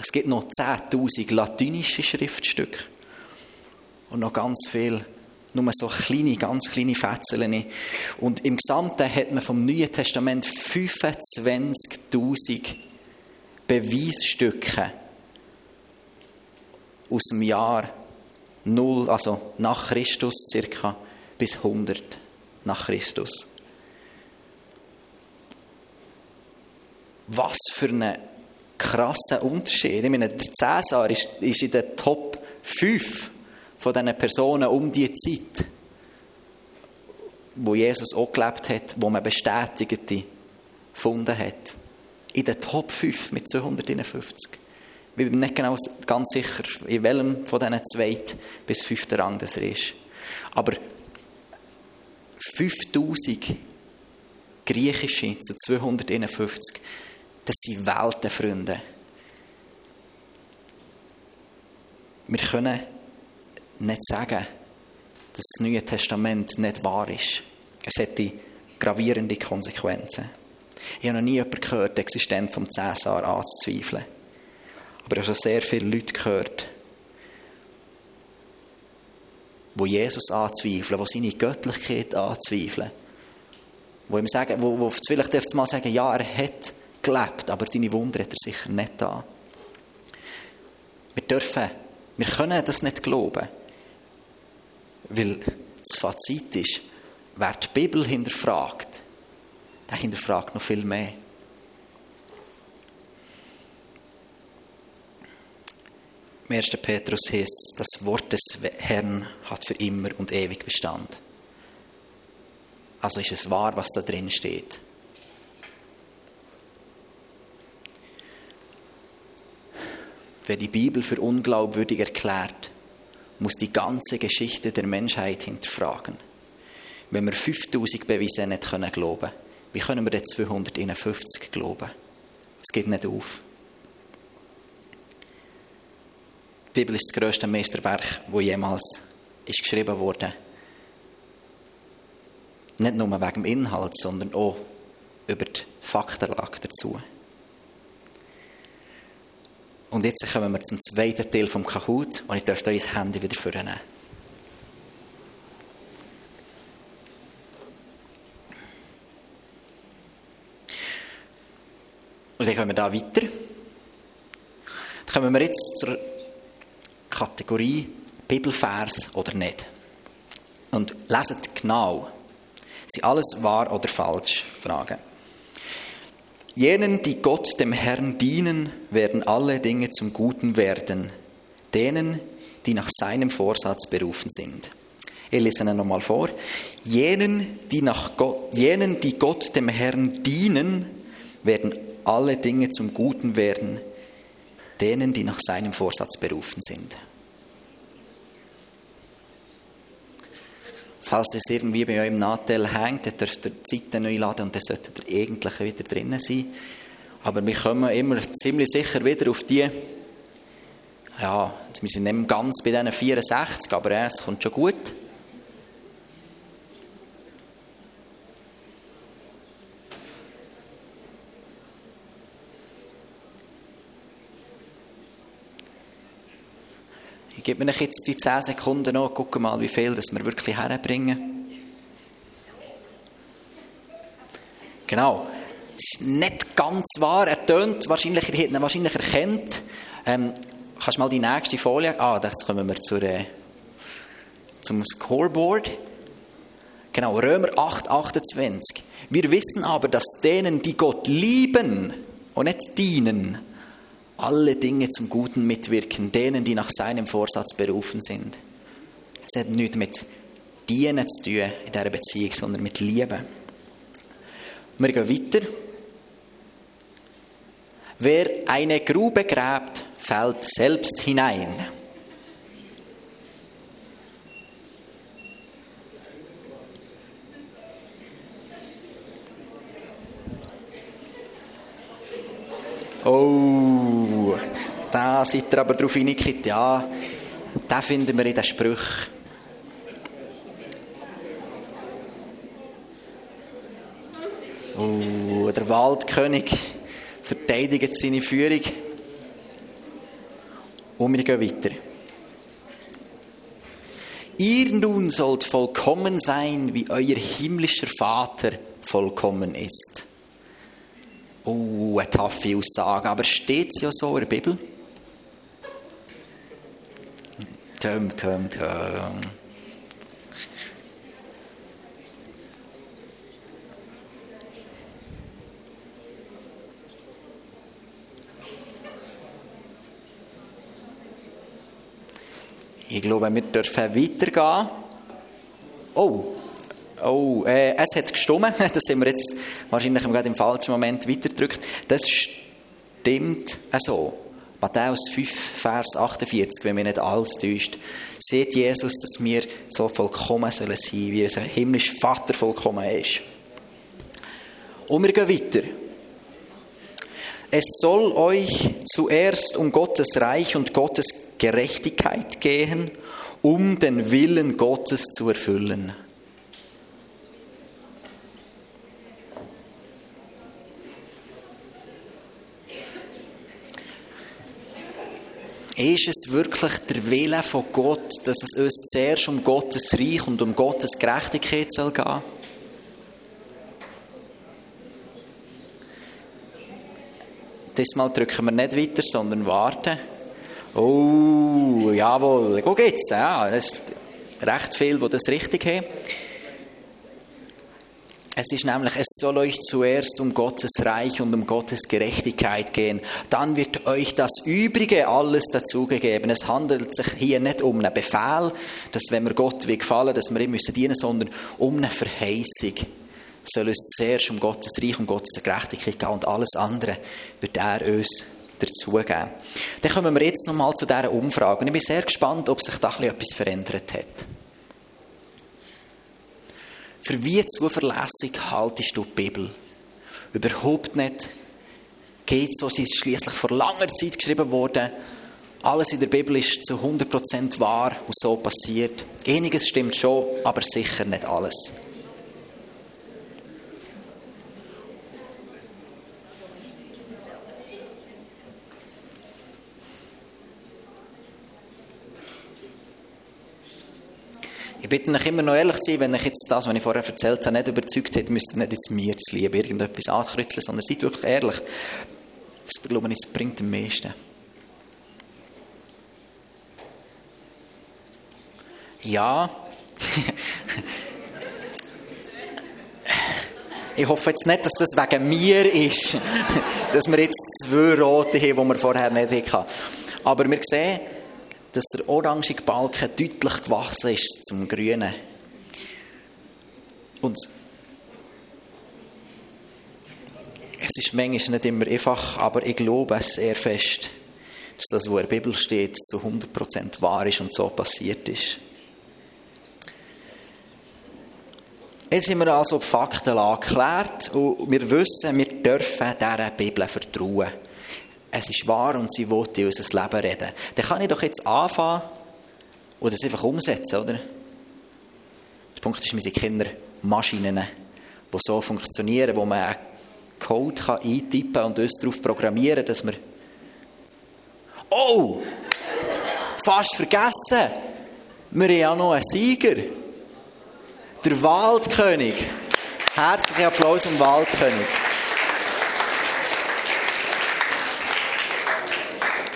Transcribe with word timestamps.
es 0.00 0.10
gibt 0.10 0.26
noch 0.26 0.44
10.000 0.44 1.32
latinische 1.32 2.02
Schriftstücke 2.02 2.80
und 4.10 4.18
noch 4.20 4.32
ganz 4.32 4.66
viel, 4.68 5.04
nur 5.54 5.70
so 5.72 5.86
kleine, 5.86 6.36
ganz 6.36 6.70
kleine 6.70 6.96
Fetzeln. 6.96 7.66
Und 8.18 8.44
im 8.44 8.56
Gesamten 8.56 9.08
hat 9.08 9.30
man 9.30 9.42
vom 9.42 9.64
Neuen 9.64 9.92
Testament 9.92 10.44
25.000 10.44 12.74
Beweisstücke 13.68 14.92
aus 17.08 17.22
dem 17.30 17.42
Jahr 17.42 17.88
0, 18.64 19.10
also 19.10 19.52
nach 19.58 19.88
Christus 19.88 20.34
circa, 20.50 20.96
bis 21.38 21.56
100 21.56 22.02
nach 22.64 22.86
Christus. 22.86 23.46
Was 27.26 27.56
für 27.72 27.88
ein 27.88 28.18
krasser 28.78 29.42
Unterschied. 29.42 30.04
Ich 30.04 30.10
meine, 30.10 30.28
der 30.28 30.52
Cäsar 30.52 31.10
ist, 31.10 31.40
ist 31.40 31.62
in 31.62 31.70
den 31.70 31.96
Top 31.96 32.38
5 32.62 33.30
von 33.78 33.92
diesen 33.92 34.18
Personen 34.18 34.68
um 34.68 34.92
die 34.92 35.12
Zeit, 35.14 35.66
wo 37.56 37.74
Jesus 37.74 38.14
auch 38.14 38.32
gelebt 38.32 38.68
hat, 38.68 38.94
wo 38.96 39.10
man 39.10 39.22
Bestätigte 39.22 40.24
gefunden 40.92 41.36
hat. 41.36 41.74
In 42.32 42.44
den 42.44 42.60
Top 42.60 42.90
5 42.90 43.32
mit 43.32 43.48
251. 43.48 44.58
Ich 45.16 45.30
bin 45.30 45.38
nicht 45.38 45.54
genau 45.54 45.76
ganz 46.06 46.30
sicher, 46.30 46.64
in 46.86 47.02
welchem 47.04 47.46
von 47.46 47.60
diesen 47.60 47.80
zweiten 47.84 48.38
bis 48.66 48.82
fünften 48.82 49.20
Rang 49.20 49.38
das 49.38 49.56
er 49.56 49.70
ist. 49.70 49.94
Aber 50.54 50.72
5000 52.56 53.54
griechische 54.66 55.38
zu 55.40 55.54
251, 55.54 56.80
das 57.44 57.54
sind 57.60 57.86
Weltenfreunde. 57.86 58.80
Wir 62.26 62.38
können 62.38 62.80
nicht 63.78 64.04
sagen, 64.04 64.46
dass 65.32 65.42
das 65.56 65.60
Neue 65.60 65.84
Testament 65.84 66.58
nicht 66.58 66.82
wahr 66.82 67.08
ist. 67.08 67.42
Es 67.84 67.94
hätte 67.98 68.32
gravierende 68.78 69.36
Konsequenzen. 69.36 70.30
Ich 71.00 71.08
habe 71.08 71.18
noch 71.18 71.24
nie 71.24 71.34
jemanden 71.34 71.60
gehört, 71.60 71.98
die 71.98 72.02
Existenz 72.02 72.52
vom 72.52 72.70
Cäsar 72.70 73.24
anzuzweifeln. 73.24 74.04
Aber 75.04 75.18
ich 75.18 75.26
habe 75.26 75.38
sehr 75.38 75.62
viele 75.62 75.88
Leute 75.88 76.12
gehört, 76.12 76.68
wo 79.74 79.86
Jesus 79.86 80.30
anzweifeln, 80.30 81.00
wo 81.00 81.04
seine 81.04 81.32
Göttlichkeit 81.32 82.14
anzweifeln. 82.14 82.90
Wo 84.08 84.18
ihm 84.18 84.28
sagen, 84.28 84.62
wo, 84.62 84.78
wo 84.78 84.90
vielleicht 84.90 85.54
mal 85.54 85.66
sagen, 85.66 85.92
ja, 85.92 86.14
er 86.14 86.24
hat 86.24 86.72
gelebt, 87.02 87.50
aber 87.50 87.66
deine 87.66 87.92
Wunder 87.92 88.20
hat 88.20 88.30
er 88.30 88.36
sicher 88.36 88.70
nicht 88.70 88.92
da. 88.98 89.24
Wir 91.14 91.22
dürfen, 91.22 91.70
wir 92.16 92.26
können 92.26 92.64
das 92.64 92.82
nicht 92.82 93.02
glauben. 93.02 93.48
Weil 95.08 95.36
das 95.36 95.98
Fazit 95.98 96.56
ist, 96.56 96.80
wer 97.36 97.52
die 97.52 97.68
Bibel 97.72 98.06
hinterfragt, 98.06 99.02
der 99.90 99.98
hinterfragt 99.98 100.54
noch 100.54 100.62
viel 100.62 100.84
mehr. 100.84 101.12
Im 106.48 106.56
1. 106.56 106.70
Petrus 106.82 107.20
heißt 107.32 107.42
es, 107.42 107.74
das 107.76 108.04
Wort 108.04 108.32
des 108.32 108.40
Herrn 108.78 109.26
hat 109.44 109.64
für 109.64 109.74
immer 109.74 110.10
und 110.18 110.30
ewig 110.30 110.64
Bestand. 110.64 111.20
Also 113.00 113.20
ist 113.20 113.32
es 113.32 113.48
wahr, 113.48 113.76
was 113.76 113.88
da 113.94 114.02
drin 114.02 114.30
steht. 114.30 114.80
Wer 120.46 120.56
die 120.56 120.68
Bibel 120.68 121.02
für 121.02 121.20
unglaubwürdig 121.20 122.00
erklärt, 122.00 122.70
muss 123.38 123.54
die 123.54 123.72
ganze 123.72 124.18
Geschichte 124.18 124.72
der 124.72 124.86
Menschheit 124.86 125.44
hinterfragen. 125.44 126.16
Wenn 127.10 127.24
wir 127.24 127.32
5000 127.32 128.06
Beweise 128.06 128.46
nicht 128.46 128.62
glauben 128.92 129.20
können, 129.20 129.32
wie 129.72 129.80
können 129.80 130.04
wir 130.04 130.10
dann 130.10 130.24
250 130.24 131.50
glauben? 131.50 131.90
Es 132.62 132.72
geht 132.72 132.86
nicht 132.86 133.06
auf. 133.06 133.40
Die 136.74 136.80
Bibel 136.80 136.96
ist 136.96 137.12
das 137.12 137.20
grösste 137.20 137.46
Meisterwerk, 137.46 138.20
das 138.26 138.42
jemals 138.42 138.82
ist 139.46 139.62
geschrieben 139.62 139.96
wurde. 139.96 140.34
Nicht 142.78 142.96
nur 142.96 143.08
wegen 143.08 143.32
dem 143.34 143.44
Inhalt, 143.44 143.96
sondern 143.96 144.34
auch 144.34 144.56
über 145.28 145.44
die 145.44 145.60
Faktenlage 145.80 146.58
dazu. 146.62 147.00
Und 149.90 150.04
jetzt 150.04 150.32
kommen 150.32 150.50
wir 150.52 150.60
zum 150.62 150.80
zweiten 150.82 151.30
Teil 151.30 151.46
vom 151.46 151.64
Kahoot 151.64 152.24
und 152.26 152.36
ich 152.38 152.42
dürfte 152.42 152.70
euch 152.70 152.82
das 152.82 152.96
Handy 152.96 153.22
wieder 153.22 153.40
vornehmen. 153.40 153.78
Und 162.36 162.48
dann 162.48 162.56
kommen 162.56 162.70
wir 162.70 162.74
da 162.74 162.92
weiter. 162.92 163.20
Dann 163.20 165.12
kommen 165.12 165.32
wir 165.32 165.42
jetzt 165.42 165.78
zur 165.78 165.96
Kategorie 167.14 167.88
Bibelvers 168.26 169.10
oder 169.14 169.34
nicht. 169.34 169.66
Und 170.70 170.94
leset 171.08 171.54
genau. 171.54 172.08
Sind 172.86 173.04
alles 173.04 173.36
wahr 173.40 173.72
oder 173.72 173.88
falsch? 173.88 174.44
Fragen. 174.60 174.98
Jenen, 176.56 177.02
die 177.02 177.20
Gott 177.20 177.58
dem 177.58 177.72
Herrn 177.72 178.18
dienen, 178.18 178.70
werden 178.90 179.22
alle 179.24 179.60
Dinge 179.60 179.90
zum 179.90 180.12
Guten 180.12 180.56
werden. 180.56 181.10
Denen, 181.72 182.20
die 182.66 182.74
nach 182.74 182.88
seinem 182.92 183.30
Vorsatz 183.30 183.88
berufen 183.88 184.30
sind. 184.32 184.70
Ich 185.30 185.42
lese 185.42 185.64
ihn 185.64 185.76
nochmal 185.76 186.00
vor. 186.00 186.28
Jenen 186.84 187.58
die, 187.72 187.82
nach 187.82 188.16
Gott, 188.16 188.54
jenen, 188.54 189.00
die 189.00 189.18
Gott 189.18 189.56
dem 189.56 189.68
Herrn 189.68 190.22
dienen, 190.22 190.86
werden 191.42 191.74
alle 192.04 192.36
Dinge 192.36 192.68
zum 192.70 192.94
Guten 192.94 193.34
werden. 193.34 193.80
Denen, 194.80 195.12
die 195.12 195.24
nach 195.24 195.38
seinem 195.40 195.72
Vorsatz 195.72 196.16
berufen 196.18 196.60
sind. 196.66 196.96
Falls 201.00 201.34
es 201.34 201.50
irgendwie 201.50 201.84
bei 201.84 202.00
euch 202.00 202.08
im 202.08 202.18
Nachteil 202.18 202.66
hängt, 202.66 203.06
dann 203.06 203.16
dürft 203.16 203.44
ihr 203.44 203.50
die 203.50 203.76
Seite 203.76 204.00
neu 204.00 204.16
laden 204.16 204.46
und 204.46 204.54
dann 204.54 204.62
solltet 204.62 205.08
ihr 205.08 205.22
eigentlich 205.22 205.60
wieder 205.60 205.84
drinnen 205.84 206.18
sein. 206.18 206.46
Aber 207.22 207.46
wir 207.46 207.54
kommen 207.54 207.90
immer 207.90 208.18
ziemlich 208.42 208.68
sicher 208.70 209.04
wieder 209.04 209.30
auf 209.30 209.44
die, 209.44 209.68
ja, 211.20 211.54
wir 211.80 211.90
sind 211.90 212.04
nicht 212.04 212.28
ganz 212.28 212.62
bei 212.62 212.70
diesen 212.70 212.90
64, 212.90 213.72
aber 213.72 213.90
es 213.90 214.22
kommt 214.24 214.42
schon 214.42 214.52
gut. 214.52 214.92
Gebe 227.44 227.62
mir 227.62 227.72
jetzt 227.72 228.04
die 228.06 228.16
10 228.16 228.40
Sekunden 228.40 228.94
noch, 228.94 229.12
gucke 229.12 229.38
mal, 229.38 229.60
wie 229.60 229.68
viel 229.68 229.94
das 229.94 230.06
wir 230.12 230.24
wirklich 230.24 230.56
herbringen. 230.56 231.44
Genau. 234.86 235.26
Das 235.72 235.78
ist 235.78 236.00
nicht 236.06 236.56
ganz 236.56 236.86
wahr. 236.98 237.28
Er 237.28 237.44
tönt 237.44 237.86
wahrscheinlich, 237.86 238.26
hättet 238.28 238.50
ihn 238.50 238.62
wahrscheinlich 238.62 238.94
erkennt. 238.94 239.62
Ähm, 240.06 240.32
kannst 240.80 240.96
du 240.96 241.02
mal 241.02 241.10
die 241.10 241.18
nächste 241.18 241.58
Folie? 241.58 242.00
Ah, 242.00 242.18
jetzt 242.22 242.46
kommen 242.46 242.66
wir 242.66 242.76
zur, 242.76 243.02
äh, 243.02 243.26
zum 244.62 244.82
Scoreboard. 244.82 245.70
Genau, 246.94 247.18
Römer 247.18 247.50
8, 247.58 247.90
28. 247.90 248.82
Wir 249.10 249.30
wissen 249.30 249.64
aber, 249.64 249.88
dass 249.88 250.04
denen, 250.22 250.62
die 250.62 250.78
Gott 250.78 251.08
lieben 251.08 251.92
und 252.32 252.44
nicht 252.46 252.78
dienen, 252.78 253.38
alle 254.16 254.56
Dinge 254.56 254.88
zum 254.88 255.08
Guten 255.08 255.46
mitwirken, 255.46 256.12
denen, 256.12 256.44
die 256.44 256.54
nach 256.54 256.70
seinem 256.70 257.06
Vorsatz 257.06 257.54
berufen 257.54 258.00
sind. 258.02 258.36
Es 259.26 259.40
hat 259.40 259.50
nichts 259.50 259.76
mit 259.76 260.04
Dienen 260.68 261.06
zu 261.08 261.22
tun 261.22 261.50
in 261.66 261.72
dieser 261.72 261.90
Beziehung, 261.90 262.32
sondern 262.32 262.62
mit 262.62 262.80
Liebe. 262.80 263.24
Wir 264.78 264.92
gehen 264.92 265.08
weiter. 265.08 265.46
Wer 267.98 268.48
eine 268.48 268.80
Grube 268.80 269.24
gräbt, 269.24 269.84
fällt 269.98 270.44
selbst 270.44 271.00
hinein. 271.00 271.48
Oh, 283.06 284.03
da 284.90 285.24
seid 285.24 285.52
ihr 285.52 285.58
aber 285.58 285.74
drauf 285.74 285.94
hineingekippt. 285.94 286.46
Ja, 286.46 286.86
da 287.68 287.82
finden 287.82 288.16
wir 288.16 288.26
in 288.26 288.34
den 288.34 288.44
Sprüchen. 288.44 289.14
Oh, 294.76 295.50
der 295.50 295.68
Waldkönig 295.68 296.56
verteidigt 297.22 297.96
seine 297.96 298.20
Führung. 298.20 298.60
Und 300.98 301.16
wir 301.16 301.24
gehen 301.24 301.40
weiter. 301.40 301.74
Ihr 304.38 304.72
nun 304.72 305.10
sollt 305.10 305.44
vollkommen 305.44 306.18
sein, 306.18 306.74
wie 306.74 306.86
euer 306.90 307.16
himmlischer 307.16 307.86
Vater 307.86 308.52
vollkommen 308.80 309.54
ist. 309.54 310.06
Oh, 311.44 311.52
eine 311.98 312.10
taffe 312.10 312.56
Aussage. 312.56 313.08
Aber 313.08 313.24
steht 313.24 313.70
es 313.74 313.82
ja 313.82 313.90
so 313.92 314.16
in 314.16 314.20
der 314.22 314.28
Bibel? 314.28 314.58
Töm, 317.80 318.16
töm, 318.16 318.48
töm. 318.50 319.20
Ich 332.88 333.02
glaube, 333.02 333.34
wir 333.34 333.42
dürfen 333.42 333.94
weitergehen. 333.94 334.68
Oh, 335.94 336.33
oh, 337.02 337.44
äh, 337.46 337.74
es 337.76 337.96
hat 337.96 338.12
gestummen. 338.12 338.52
Das 338.58 338.82
haben 338.90 339.00
wir 339.00 339.08
jetzt 339.08 339.34
wahrscheinlich 339.70 340.02
gerade 340.02 340.28
im 340.28 340.34
falschen 340.34 340.72
Moment 340.72 341.08
weitergedrückt. 341.08 341.60
Das 341.88 342.02
stimmt 342.08 343.58
so. 343.78 344.18
Matthäus 344.60 345.10
5, 345.12 345.30
Vers 345.30 345.94
48, 345.94 346.64
wenn 346.64 346.74
mir 346.74 346.84
nicht 346.84 346.98
alles 346.98 347.32
täuscht, 347.32 347.76
sieht 348.18 348.54
Jesus, 348.54 348.94
dass 348.94 349.22
wir 349.22 349.42
so 349.68 349.88
vollkommen 349.88 350.50
sollen 350.50 350.74
sein, 350.76 351.12
wie 351.12 351.22
unser 351.22 351.42
himmlischer 351.42 351.94
Vater 352.00 352.32
vollkommen 352.32 352.88
ist. 352.88 353.20
Und 354.88 355.02
wir 355.02 355.12
gehen 355.12 355.28
weiter. 355.28 355.66
Es 357.50 357.64
soll 357.80 358.12
euch 358.12 358.70
zuerst 358.86 359.56
um 359.56 359.70
Gottes 359.70 360.18
Reich 360.20 360.56
und 360.56 360.72
Gottes 360.72 361.06
Gerechtigkeit 361.38 362.40
gehen, 362.40 362.90
um 363.42 363.78
den 363.78 364.10
Willen 364.10 364.56
Gottes 364.56 365.02
zu 365.02 365.28
erfüllen. 365.28 365.92
Ist 375.76 376.06
es 376.06 376.30
wirklich 376.30 376.72
der 376.88 377.10
Wille 377.10 377.42
von 377.42 377.64
Gott, 377.72 378.12
dass 378.22 378.36
es 378.44 378.56
uns 378.56 378.86
zuerst 378.92 379.28
um 379.28 379.42
Gottes 379.42 379.92
Reich 379.92 380.24
und 380.28 380.40
um 380.40 380.54
Gottes 380.54 380.92
Gerechtigkeit 380.96 381.72
soll 381.72 381.90
gehen? 381.90 382.22
Diesmal 387.76 388.10
drücken 388.10 388.44
wir 388.44 388.52
nicht 388.52 388.76
weiter, 388.76 389.02
sondern 389.02 389.44
warten. 389.46 389.98
Oh, 390.76 391.90
jawohl. 391.92 392.62
Guck 392.62 392.78
jetzt, 392.78 393.10
ja, 393.10 393.50
das 393.50 393.64
ist 393.64 393.82
recht 394.42 394.76
viel, 394.76 395.00
wo 395.00 395.08
das 395.08 395.22
richtig 395.26 395.66
haben. 395.66 395.84
Es 398.36 398.46
ist 398.50 398.64
nämlich, 398.64 398.96
es 398.96 399.06
soll 399.20 399.38
euch 399.38 399.54
zuerst 399.60 400.18
um 400.18 400.34
Gottes 400.34 400.72
Reich 400.80 401.20
und 401.20 401.32
um 401.32 401.46
Gottes 401.46 401.82
Gerechtigkeit 401.82 402.72
gehen. 402.72 403.00
Dann 403.30 403.54
wird 403.54 403.86
euch 403.86 404.16
das 404.16 404.32
Übrige 404.44 405.06
alles 405.06 405.44
dazugegeben. 405.52 406.30
Es 406.30 406.48
handelt 406.48 406.96
sich 406.96 407.12
hier 407.16 407.38
nicht 407.38 407.62
um 407.62 407.78
einen 407.78 407.94
Befehl, 407.94 408.52
dass 408.90 409.02
wenn 409.10 409.22
wir 409.22 409.34
Gott 409.34 409.68
wie 409.68 409.78
gefallen, 409.78 410.14
dass 410.16 410.34
wir 410.34 410.40
ihm 410.40 410.50
müssen 410.50 410.74
dienen, 410.74 410.96
sondern 410.96 411.30
um 411.58 411.76
eine 411.76 411.88
Verheißung. 411.88 412.74
Es 413.44 413.50
soll 413.54 413.68
uns 413.68 413.86
zuerst 413.96 414.28
um 414.30 414.40
Gottes 414.40 414.82
Reich 414.82 414.98
und 414.98 415.06
Gottes 415.06 415.40
Gerechtigkeit 415.40 416.00
gehen 416.00 416.08
und 416.08 416.26
alles 416.26 416.56
andere 416.56 416.96
wird 417.40 417.56
er 417.56 417.86
uns 417.86 418.24
dazugeben. 418.58 419.30
Dann 419.80 419.92
kommen 419.92 420.12
wir 420.12 420.26
jetzt 420.26 420.48
nochmal 420.48 420.72
zu 420.74 420.86
dieser 420.86 421.12
Umfrage. 421.12 421.60
Und 421.60 421.68
ich 421.68 421.72
bin 421.72 421.82
sehr 421.82 422.02
gespannt, 422.02 422.48
ob 422.48 422.60
sich 422.60 422.78
da 422.78 422.88
etwas 422.88 423.32
verändert 423.32 423.92
hat. 423.92 424.33
Für 427.04 427.22
wie 427.22 427.44
zuverlässig 427.44 428.32
haltest 428.50 428.96
du 428.96 429.04
die 429.04 429.10
Bibel? 429.10 429.50
Überhaupt 430.32 430.96
nicht. 430.96 431.28
Geht 432.24 432.56
so, 432.56 432.70
sie 432.70 432.84
ist 432.84 432.96
schließlich 432.96 433.34
vor 433.34 433.50
langer 433.50 433.88
Zeit 433.88 434.16
geschrieben 434.16 434.50
worden. 434.50 434.90
Alles 435.62 435.92
in 435.92 436.00
der 436.00 436.06
Bibel 436.06 436.36
ist 436.36 436.64
zu 436.64 436.76
100% 436.76 437.60
wahr 437.60 437.94
und 438.06 438.16
so 438.18 438.36
passiert. 438.36 439.04
Einiges 439.28 439.68
stimmt 439.68 439.94
schon, 439.94 440.24
aber 440.44 440.62
sicher 440.62 441.04
nicht 441.04 441.26
alles. 441.26 441.72
Ich 454.84 454.90
bitte 454.90 455.10
euch 455.12 455.24
immer 455.24 455.40
noch 455.40 455.54
ehrlich 455.54 455.76
zu 455.76 455.92
sein, 455.92 456.00
wenn 456.00 456.14
euch 456.14 456.26
jetzt 456.26 456.44
das, 456.46 456.66
was 456.66 456.74
ich 456.74 456.82
vorher 456.82 457.02
erzählt 457.02 457.46
habe, 457.46 457.56
nicht 457.56 457.68
überzeugt 457.68 458.16
hat, 458.16 458.28
müsst 458.28 458.52
ihr 458.52 458.58
nicht 458.58 458.72
jetzt 458.72 458.90
mir 458.90 459.16
zu 459.16 459.34
lieben, 459.34 459.56
irgendetwas 459.56 460.08
ankreuzeln, 460.08 460.60
sondern 460.60 460.82
seid 460.82 461.00
wirklich 461.00 461.24
ehrlich. 461.24 461.54
Das, 462.66 462.82
glaube 462.86 463.08
ich, 463.08 463.16
bringt 463.32 463.62
am 463.62 463.70
meisten. 463.70 464.12
Ja. 469.04 469.48
ich 473.96 474.06
hoffe 474.06 474.30
jetzt 474.30 474.46
nicht, 474.46 474.66
dass 474.66 474.72
das 474.78 474.90
wegen 474.94 475.26
mir 475.26 475.72
ist, 475.72 476.18
dass 476.92 477.10
wir 477.10 477.20
jetzt 477.20 477.40
zwei 477.62 477.94
Rote 477.94 478.38
haben, 478.38 478.48
die 478.48 478.68
wir 478.68 478.74
vorher 478.74 479.08
nicht 479.08 479.50
hatten. 479.50 479.70
Aber 480.24 480.50
wir 480.50 480.60
sehen, 480.62 481.00
dass 481.74 481.84
der 481.86 482.08
orangige 482.08 482.62
Balken 482.62 483.10
deutlich 483.16 483.64
gewachsen 483.64 484.10
ist 484.10 484.44
zum 484.44 484.68
grünen. 484.68 485.12
Und 487.20 487.36
es 490.80 490.90
ist 490.96 491.14
manchmal 491.14 491.50
nicht 491.50 491.64
immer 491.64 491.86
einfach, 491.86 492.38
aber 492.38 492.64
ich 492.64 492.76
glaube 492.76 493.16
es 493.16 493.34
sehr 493.34 493.56
fest, 493.56 494.08
dass 494.76 494.86
das, 494.90 495.10
was 495.10 495.22
in 495.22 495.28
der 495.28 495.36
Bibel 495.36 495.52
steht, 495.52 495.96
zu 495.96 496.18
100% 496.18 497.02
wahr 497.02 497.26
ist 497.26 497.40
und 497.40 497.52
so 497.52 497.68
passiert 497.70 498.28
ist. 498.28 498.58
Jetzt 502.08 502.30
haben 502.30 502.38
wir 502.38 502.54
also 502.54 502.78
die 502.78 502.84
Faktenlage 502.84 503.66
geklärt 503.66 504.32
und 504.32 504.70
wir 504.70 504.88
wissen, 504.90 505.36
wir 505.36 505.46
dürfen 505.46 506.14
dieser 506.20 506.50
Bibel 506.50 506.86
vertrauen 506.86 507.48
es 508.36 508.50
ist 508.50 508.66
wahr 508.66 508.96
und 508.96 509.14
sie 509.14 509.30
will 509.30 509.46
in 509.56 509.66
unser 509.66 510.02
Leben 510.02 510.20
reden. 510.20 510.48
Dann 510.74 510.84
kann 510.84 511.00
ich 511.00 511.08
doch 511.08 511.22
jetzt 511.22 511.46
anfangen 511.46 512.02
und 512.98 513.12
das 513.12 513.22
einfach 513.22 513.44
umsetzen, 513.44 513.96
oder? 513.96 514.14
Der 514.14 515.80
Punkt 515.80 516.00
ist, 516.00 516.12
wir 516.12 516.20
sind 516.20 516.34
Kinder 516.34 516.66
Maschinen, 517.02 517.62
die 518.32 518.38
so 518.40 518.60
funktionieren, 518.60 519.36
wo 519.36 519.44
man 519.44 519.62
einen 519.62 519.76
Code 520.40 520.82
kann 520.82 520.98
eintippen 521.00 521.52
kann 521.52 521.66
und 521.66 521.78
uns 521.78 521.98
darauf 522.00 522.20
programmieren, 522.20 522.84
dass 522.84 523.04
wir... 523.04 523.14
Oh! 524.90 525.40
Fast 526.64 526.96
vergessen! 526.96 527.70
Wir 528.50 528.68
haben 528.68 528.76
ja 528.76 528.96
noch 528.96 529.12
einen 529.12 529.22
Sieger. 529.22 529.76
Der 531.24 531.42
Waldkönig. 531.42 532.34
Herzlichen 533.14 533.64
Applaus 533.64 534.06
am 534.08 534.18
Waldkönig. 534.18 534.86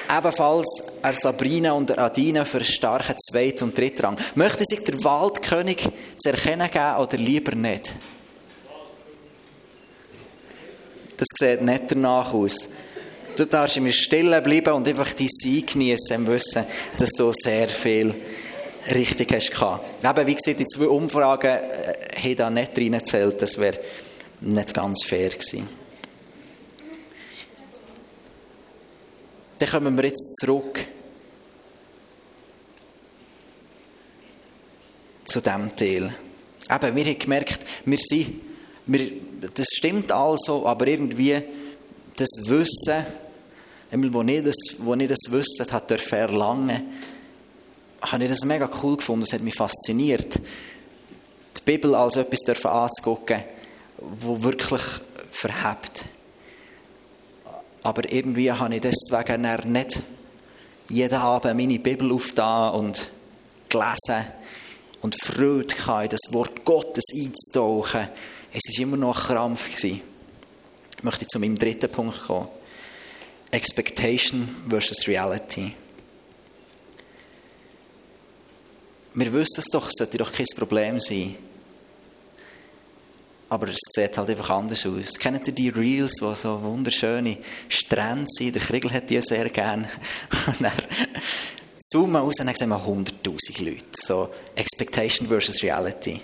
Ebenfalls 0.09 0.83
er 1.03 1.15
Sabrina 1.15 1.73
und 1.73 1.97
Adina 1.99 2.45
für 2.45 2.65
starken 2.65 3.17
Zweit- 3.19 3.63
und 3.63 3.77
Drittrang. 3.77 4.17
Möchte 4.35 4.65
sich 4.65 4.85
der 4.85 5.03
Waldkönig 5.05 5.89
zu 6.17 6.31
erkennen 6.31 6.71
geben 6.71 6.97
oder 6.97 7.17
lieber 7.17 7.55
nicht? 7.55 7.95
Das 11.17 11.27
sieht 11.37 11.63
nicht 11.63 11.83
danach 11.89 12.33
aus. 12.33 12.69
Du 13.37 13.45
darfst 13.45 13.77
immer 13.77 13.93
still 13.93 14.41
bleiben 14.41 14.73
und 14.73 14.89
einfach 14.89 15.13
dein 15.13 15.29
Sein 15.29 15.65
genießen, 15.65 16.17
im 16.17 16.27
Wissen, 16.27 16.65
dass 16.99 17.11
du 17.11 17.33
sehr 17.33 17.69
viel 17.69 18.15
richtig 18.93 19.33
hast 19.33 19.51
gehabt. 19.51 20.05
Eben, 20.05 20.27
wie 20.27 20.35
gesagt, 20.35 20.61
die 20.61 20.67
zwei 20.67 20.87
Umfragen 20.87 21.47
äh, 21.47 21.95
haben 22.17 22.37
da 22.37 22.51
nicht 22.51 22.77
reingezählt. 22.77 23.41
Das 23.43 23.59
wäre 23.59 23.79
nicht 24.41 24.75
ganz 24.75 25.05
fair 25.05 25.29
gewesen. 25.29 25.69
Dann 29.59 29.69
kommen 29.69 29.97
wir 29.97 30.05
jetzt 30.05 30.37
zurück 30.41 30.87
zu 35.25 35.41
diesem 35.41 35.75
Teil. 35.77 36.15
Eben, 36.71 36.97
wir 36.97 37.05
haben 37.05 37.19
gemerkt, 37.19 37.61
wir 37.85 37.99
sind, 37.99 38.41
wir, 38.87 39.11
das 39.55 39.67
stimmt 39.73 40.13
also, 40.13 40.67
aber 40.67 40.87
irgendwie 40.87 41.43
das 42.17 42.29
Wissen, 42.45 43.07
wo 43.91 44.23
ich 44.23 44.45
das, 44.45 44.57
wo 44.79 44.95
ich 44.95 45.09
das 45.09 45.31
Wissen 45.31 45.73
hat 45.73 45.91
erlangen 46.13 46.99
habe 48.01 48.25
ich 48.25 48.31
das 48.31 48.45
mega 48.45 48.71
cool 48.83 48.97
gefunden, 48.97 49.23
das 49.23 49.33
hat 49.33 49.43
mich 49.43 49.55
fasziniert. 49.55 50.37
Die 50.37 51.63
Bibel 51.65 51.95
als 51.95 52.17
etwas 52.17 52.65
anzugucken, 52.65 53.43
wo 53.97 54.43
wirklich 54.43 54.83
verhebt. 55.31 56.05
Aber 57.89 58.13
irgendwie 58.13 58.53
habe 58.53 58.75
ich 58.75 58.83
deswegen 58.83 59.73
nicht 59.73 60.03
jeden 60.91 61.15
Abend 61.15 61.57
meine 61.57 61.79
Bibel 61.79 62.13
aufgetan 62.13 62.75
und 62.75 63.09
gelesen 63.71 64.27
und 65.01 65.19
Freude 65.19 65.75
in 66.03 66.09
das 66.11 66.21
Wort 66.31 66.67
Gottes 66.67 67.05
einzutauchen. 67.19 68.09
Es 68.53 68.77
war 68.77 68.83
immer 68.83 68.99
noch 68.99 69.17
ein 69.17 69.35
Krampf. 69.35 69.83
Ich 69.83 70.03
möchte 71.01 71.27
zu 71.27 71.39
meinem 71.39 71.59
dritten 71.59 71.91
Punkt 71.91 72.25
kommen. 72.25 72.49
Expectation 73.53 74.47
versus 74.69 75.09
Reality. 75.09 75.73
Wir 79.15 79.33
wissen 79.33 79.61
es 79.61 79.67
doch, 79.73 79.89
es 79.89 79.95
sollte 79.97 80.19
doch 80.19 80.31
kein 80.31 80.45
Problem 80.55 81.01
sein. 81.01 81.37
Aber 83.51 83.69
es 83.69 83.79
sieht 83.95 84.19
halt 84.19 84.29
einfach 84.29 84.51
anders 84.51 84.85
aus. 84.85 85.15
Kennt 85.19 85.47
ihr 85.47 85.55
die 85.55 85.71
Reels, 85.71 86.15
die 86.21 86.35
so 86.35 86.63
wunderschöne 86.63 87.39
Strände 87.69 88.27
sind? 88.29 88.55
Der 88.55 88.63
Kriegel 88.63 88.93
hat 88.93 89.09
die 89.09 89.21
sehr 89.23 89.49
gerne. 89.49 89.89
Und 90.47 90.61
dann 90.61 90.73
zoomen 91.91 92.13
wir 92.13 92.19
raus 92.21 92.35
und 92.41 92.47
dann 92.47 92.55
sehen 92.55 92.69
wir 92.69 92.85
100'000 92.85 93.65
Leute. 93.65 93.85
So 93.95 94.29
Expectation 94.55 95.29
versus 95.29 95.63
Reality. 95.63 96.21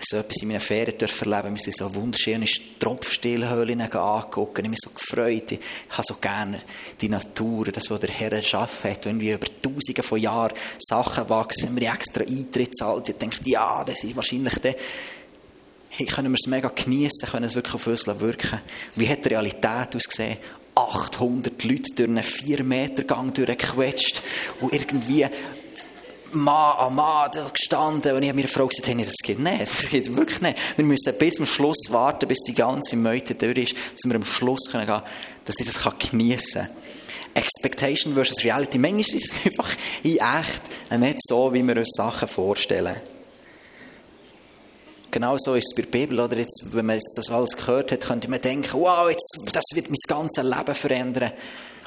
So 0.00 0.18
etwas 0.18 0.40
in 0.42 0.48
meinen 0.48 0.60
Ferien 0.60 0.96
dürfen 0.96 1.32
erleben. 1.32 1.56
Wir 1.56 1.62
sind 1.62 1.76
so 1.76 1.92
wunderschöne 1.92 2.46
Tropfstillhöhlen 2.78 3.80
angeguckt. 3.80 4.58
Ich 4.60 4.68
mich 4.68 4.78
so 4.82 4.90
gefreut. 4.90 5.52
Ich 5.52 5.60
habe 5.90 6.04
so 6.06 6.14
gerne 6.14 6.62
die 7.00 7.08
Natur, 7.08 7.66
das, 7.66 7.90
was 7.90 8.00
der 8.00 8.10
Herr 8.10 8.32
erschaffen 8.32 8.92
hat. 8.92 9.04
Wenn 9.06 9.20
wir 9.20 9.34
über 9.34 9.46
Tausende 9.60 10.02
von 10.02 10.20
Jahren 10.20 10.54
Sachen 10.78 11.28
wachsen, 11.28 11.78
wir 11.78 11.92
extra 11.92 12.22
Eintritt 12.22 12.76
zahlt. 12.76 13.08
Ich 13.08 13.16
denke, 13.16 13.38
ja, 13.44 13.82
das 13.84 14.04
ist 14.04 14.14
wahrscheinlich 14.14 14.54
der 14.58 14.76
hey, 15.98 16.06
können 16.06 16.30
wir 16.30 16.38
es 16.40 16.46
mega 16.46 16.68
genießen, 16.68 17.28
können 17.28 17.44
es 17.44 17.56
wirklich 17.56 17.74
auf 17.74 17.86
uns 17.88 18.06
wirken. 18.06 18.60
Wie 18.94 19.08
hat 19.08 19.24
die 19.24 19.30
Realität 19.30 19.96
ausgesehen? 19.96 20.36
800 20.76 21.64
Leute 21.64 21.92
durch 21.96 22.08
einen 22.08 22.22
4 22.22 22.62
Meter 22.62 23.02
Gang 23.02 23.34
durchgequetscht 23.34 24.22
und 24.60 24.72
irgendwie 24.72 25.26
Mann 26.30 26.76
an 26.78 26.94
Mann 26.94 27.30
gestanden 27.52 28.14
und 28.14 28.22
ich 28.22 28.28
habe 28.28 28.36
mir 28.36 28.42
eine 28.42 28.48
Frau 28.48 28.68
gesagt, 28.68 28.86
hey, 28.86 29.02
das 29.02 29.16
geht 29.24 29.40
nicht, 29.40 29.60
das 29.60 29.88
geht 29.88 30.14
wirklich 30.14 30.40
nicht. 30.40 30.56
Wir 30.76 30.84
müssen 30.84 31.18
bis 31.18 31.34
zum 31.34 31.46
Schluss 31.46 31.88
warten, 31.88 32.28
bis 32.28 32.38
die 32.46 32.54
ganze 32.54 32.94
Meute 32.94 33.34
durch 33.34 33.58
ist, 33.58 33.74
dass 33.74 34.04
wir 34.04 34.14
am 34.14 34.24
Schluss 34.24 34.70
können 34.70 34.86
gehen, 34.86 35.02
dass 35.46 35.58
ich 35.58 35.66
das 35.66 35.80
geniessen 36.10 36.62
kann. 36.62 36.70
Expectation 37.34 38.14
versus 38.14 38.44
Reality. 38.44 38.78
Manchmal 38.78 39.00
ist 39.00 39.14
es 39.14 39.32
einfach 39.44 39.70
in 40.04 40.18
echt 40.18 41.00
nicht 41.00 41.18
so, 41.26 41.52
wie 41.52 41.66
wir 41.66 41.76
uns 41.76 41.92
Sachen 41.96 42.28
vorstellen. 42.28 42.96
Genau 45.10 45.36
so 45.38 45.54
ist 45.54 45.68
es 45.70 45.74
bei 45.74 45.82
der 45.82 45.90
Bibel. 45.90 46.20
Oder 46.20 46.38
jetzt, 46.38 46.64
wenn 46.70 46.84
man 46.86 46.96
jetzt 46.96 47.14
das 47.16 47.30
alles 47.30 47.56
gehört 47.56 47.92
hat, 47.92 48.00
könnte 48.02 48.28
man 48.28 48.40
denken, 48.40 48.70
wow, 48.74 49.08
jetzt, 49.08 49.38
das 49.52 49.64
wird 49.74 49.88
mein 49.88 49.96
ganzes 50.06 50.44
Leben 50.44 50.74
verändern. 50.74 51.32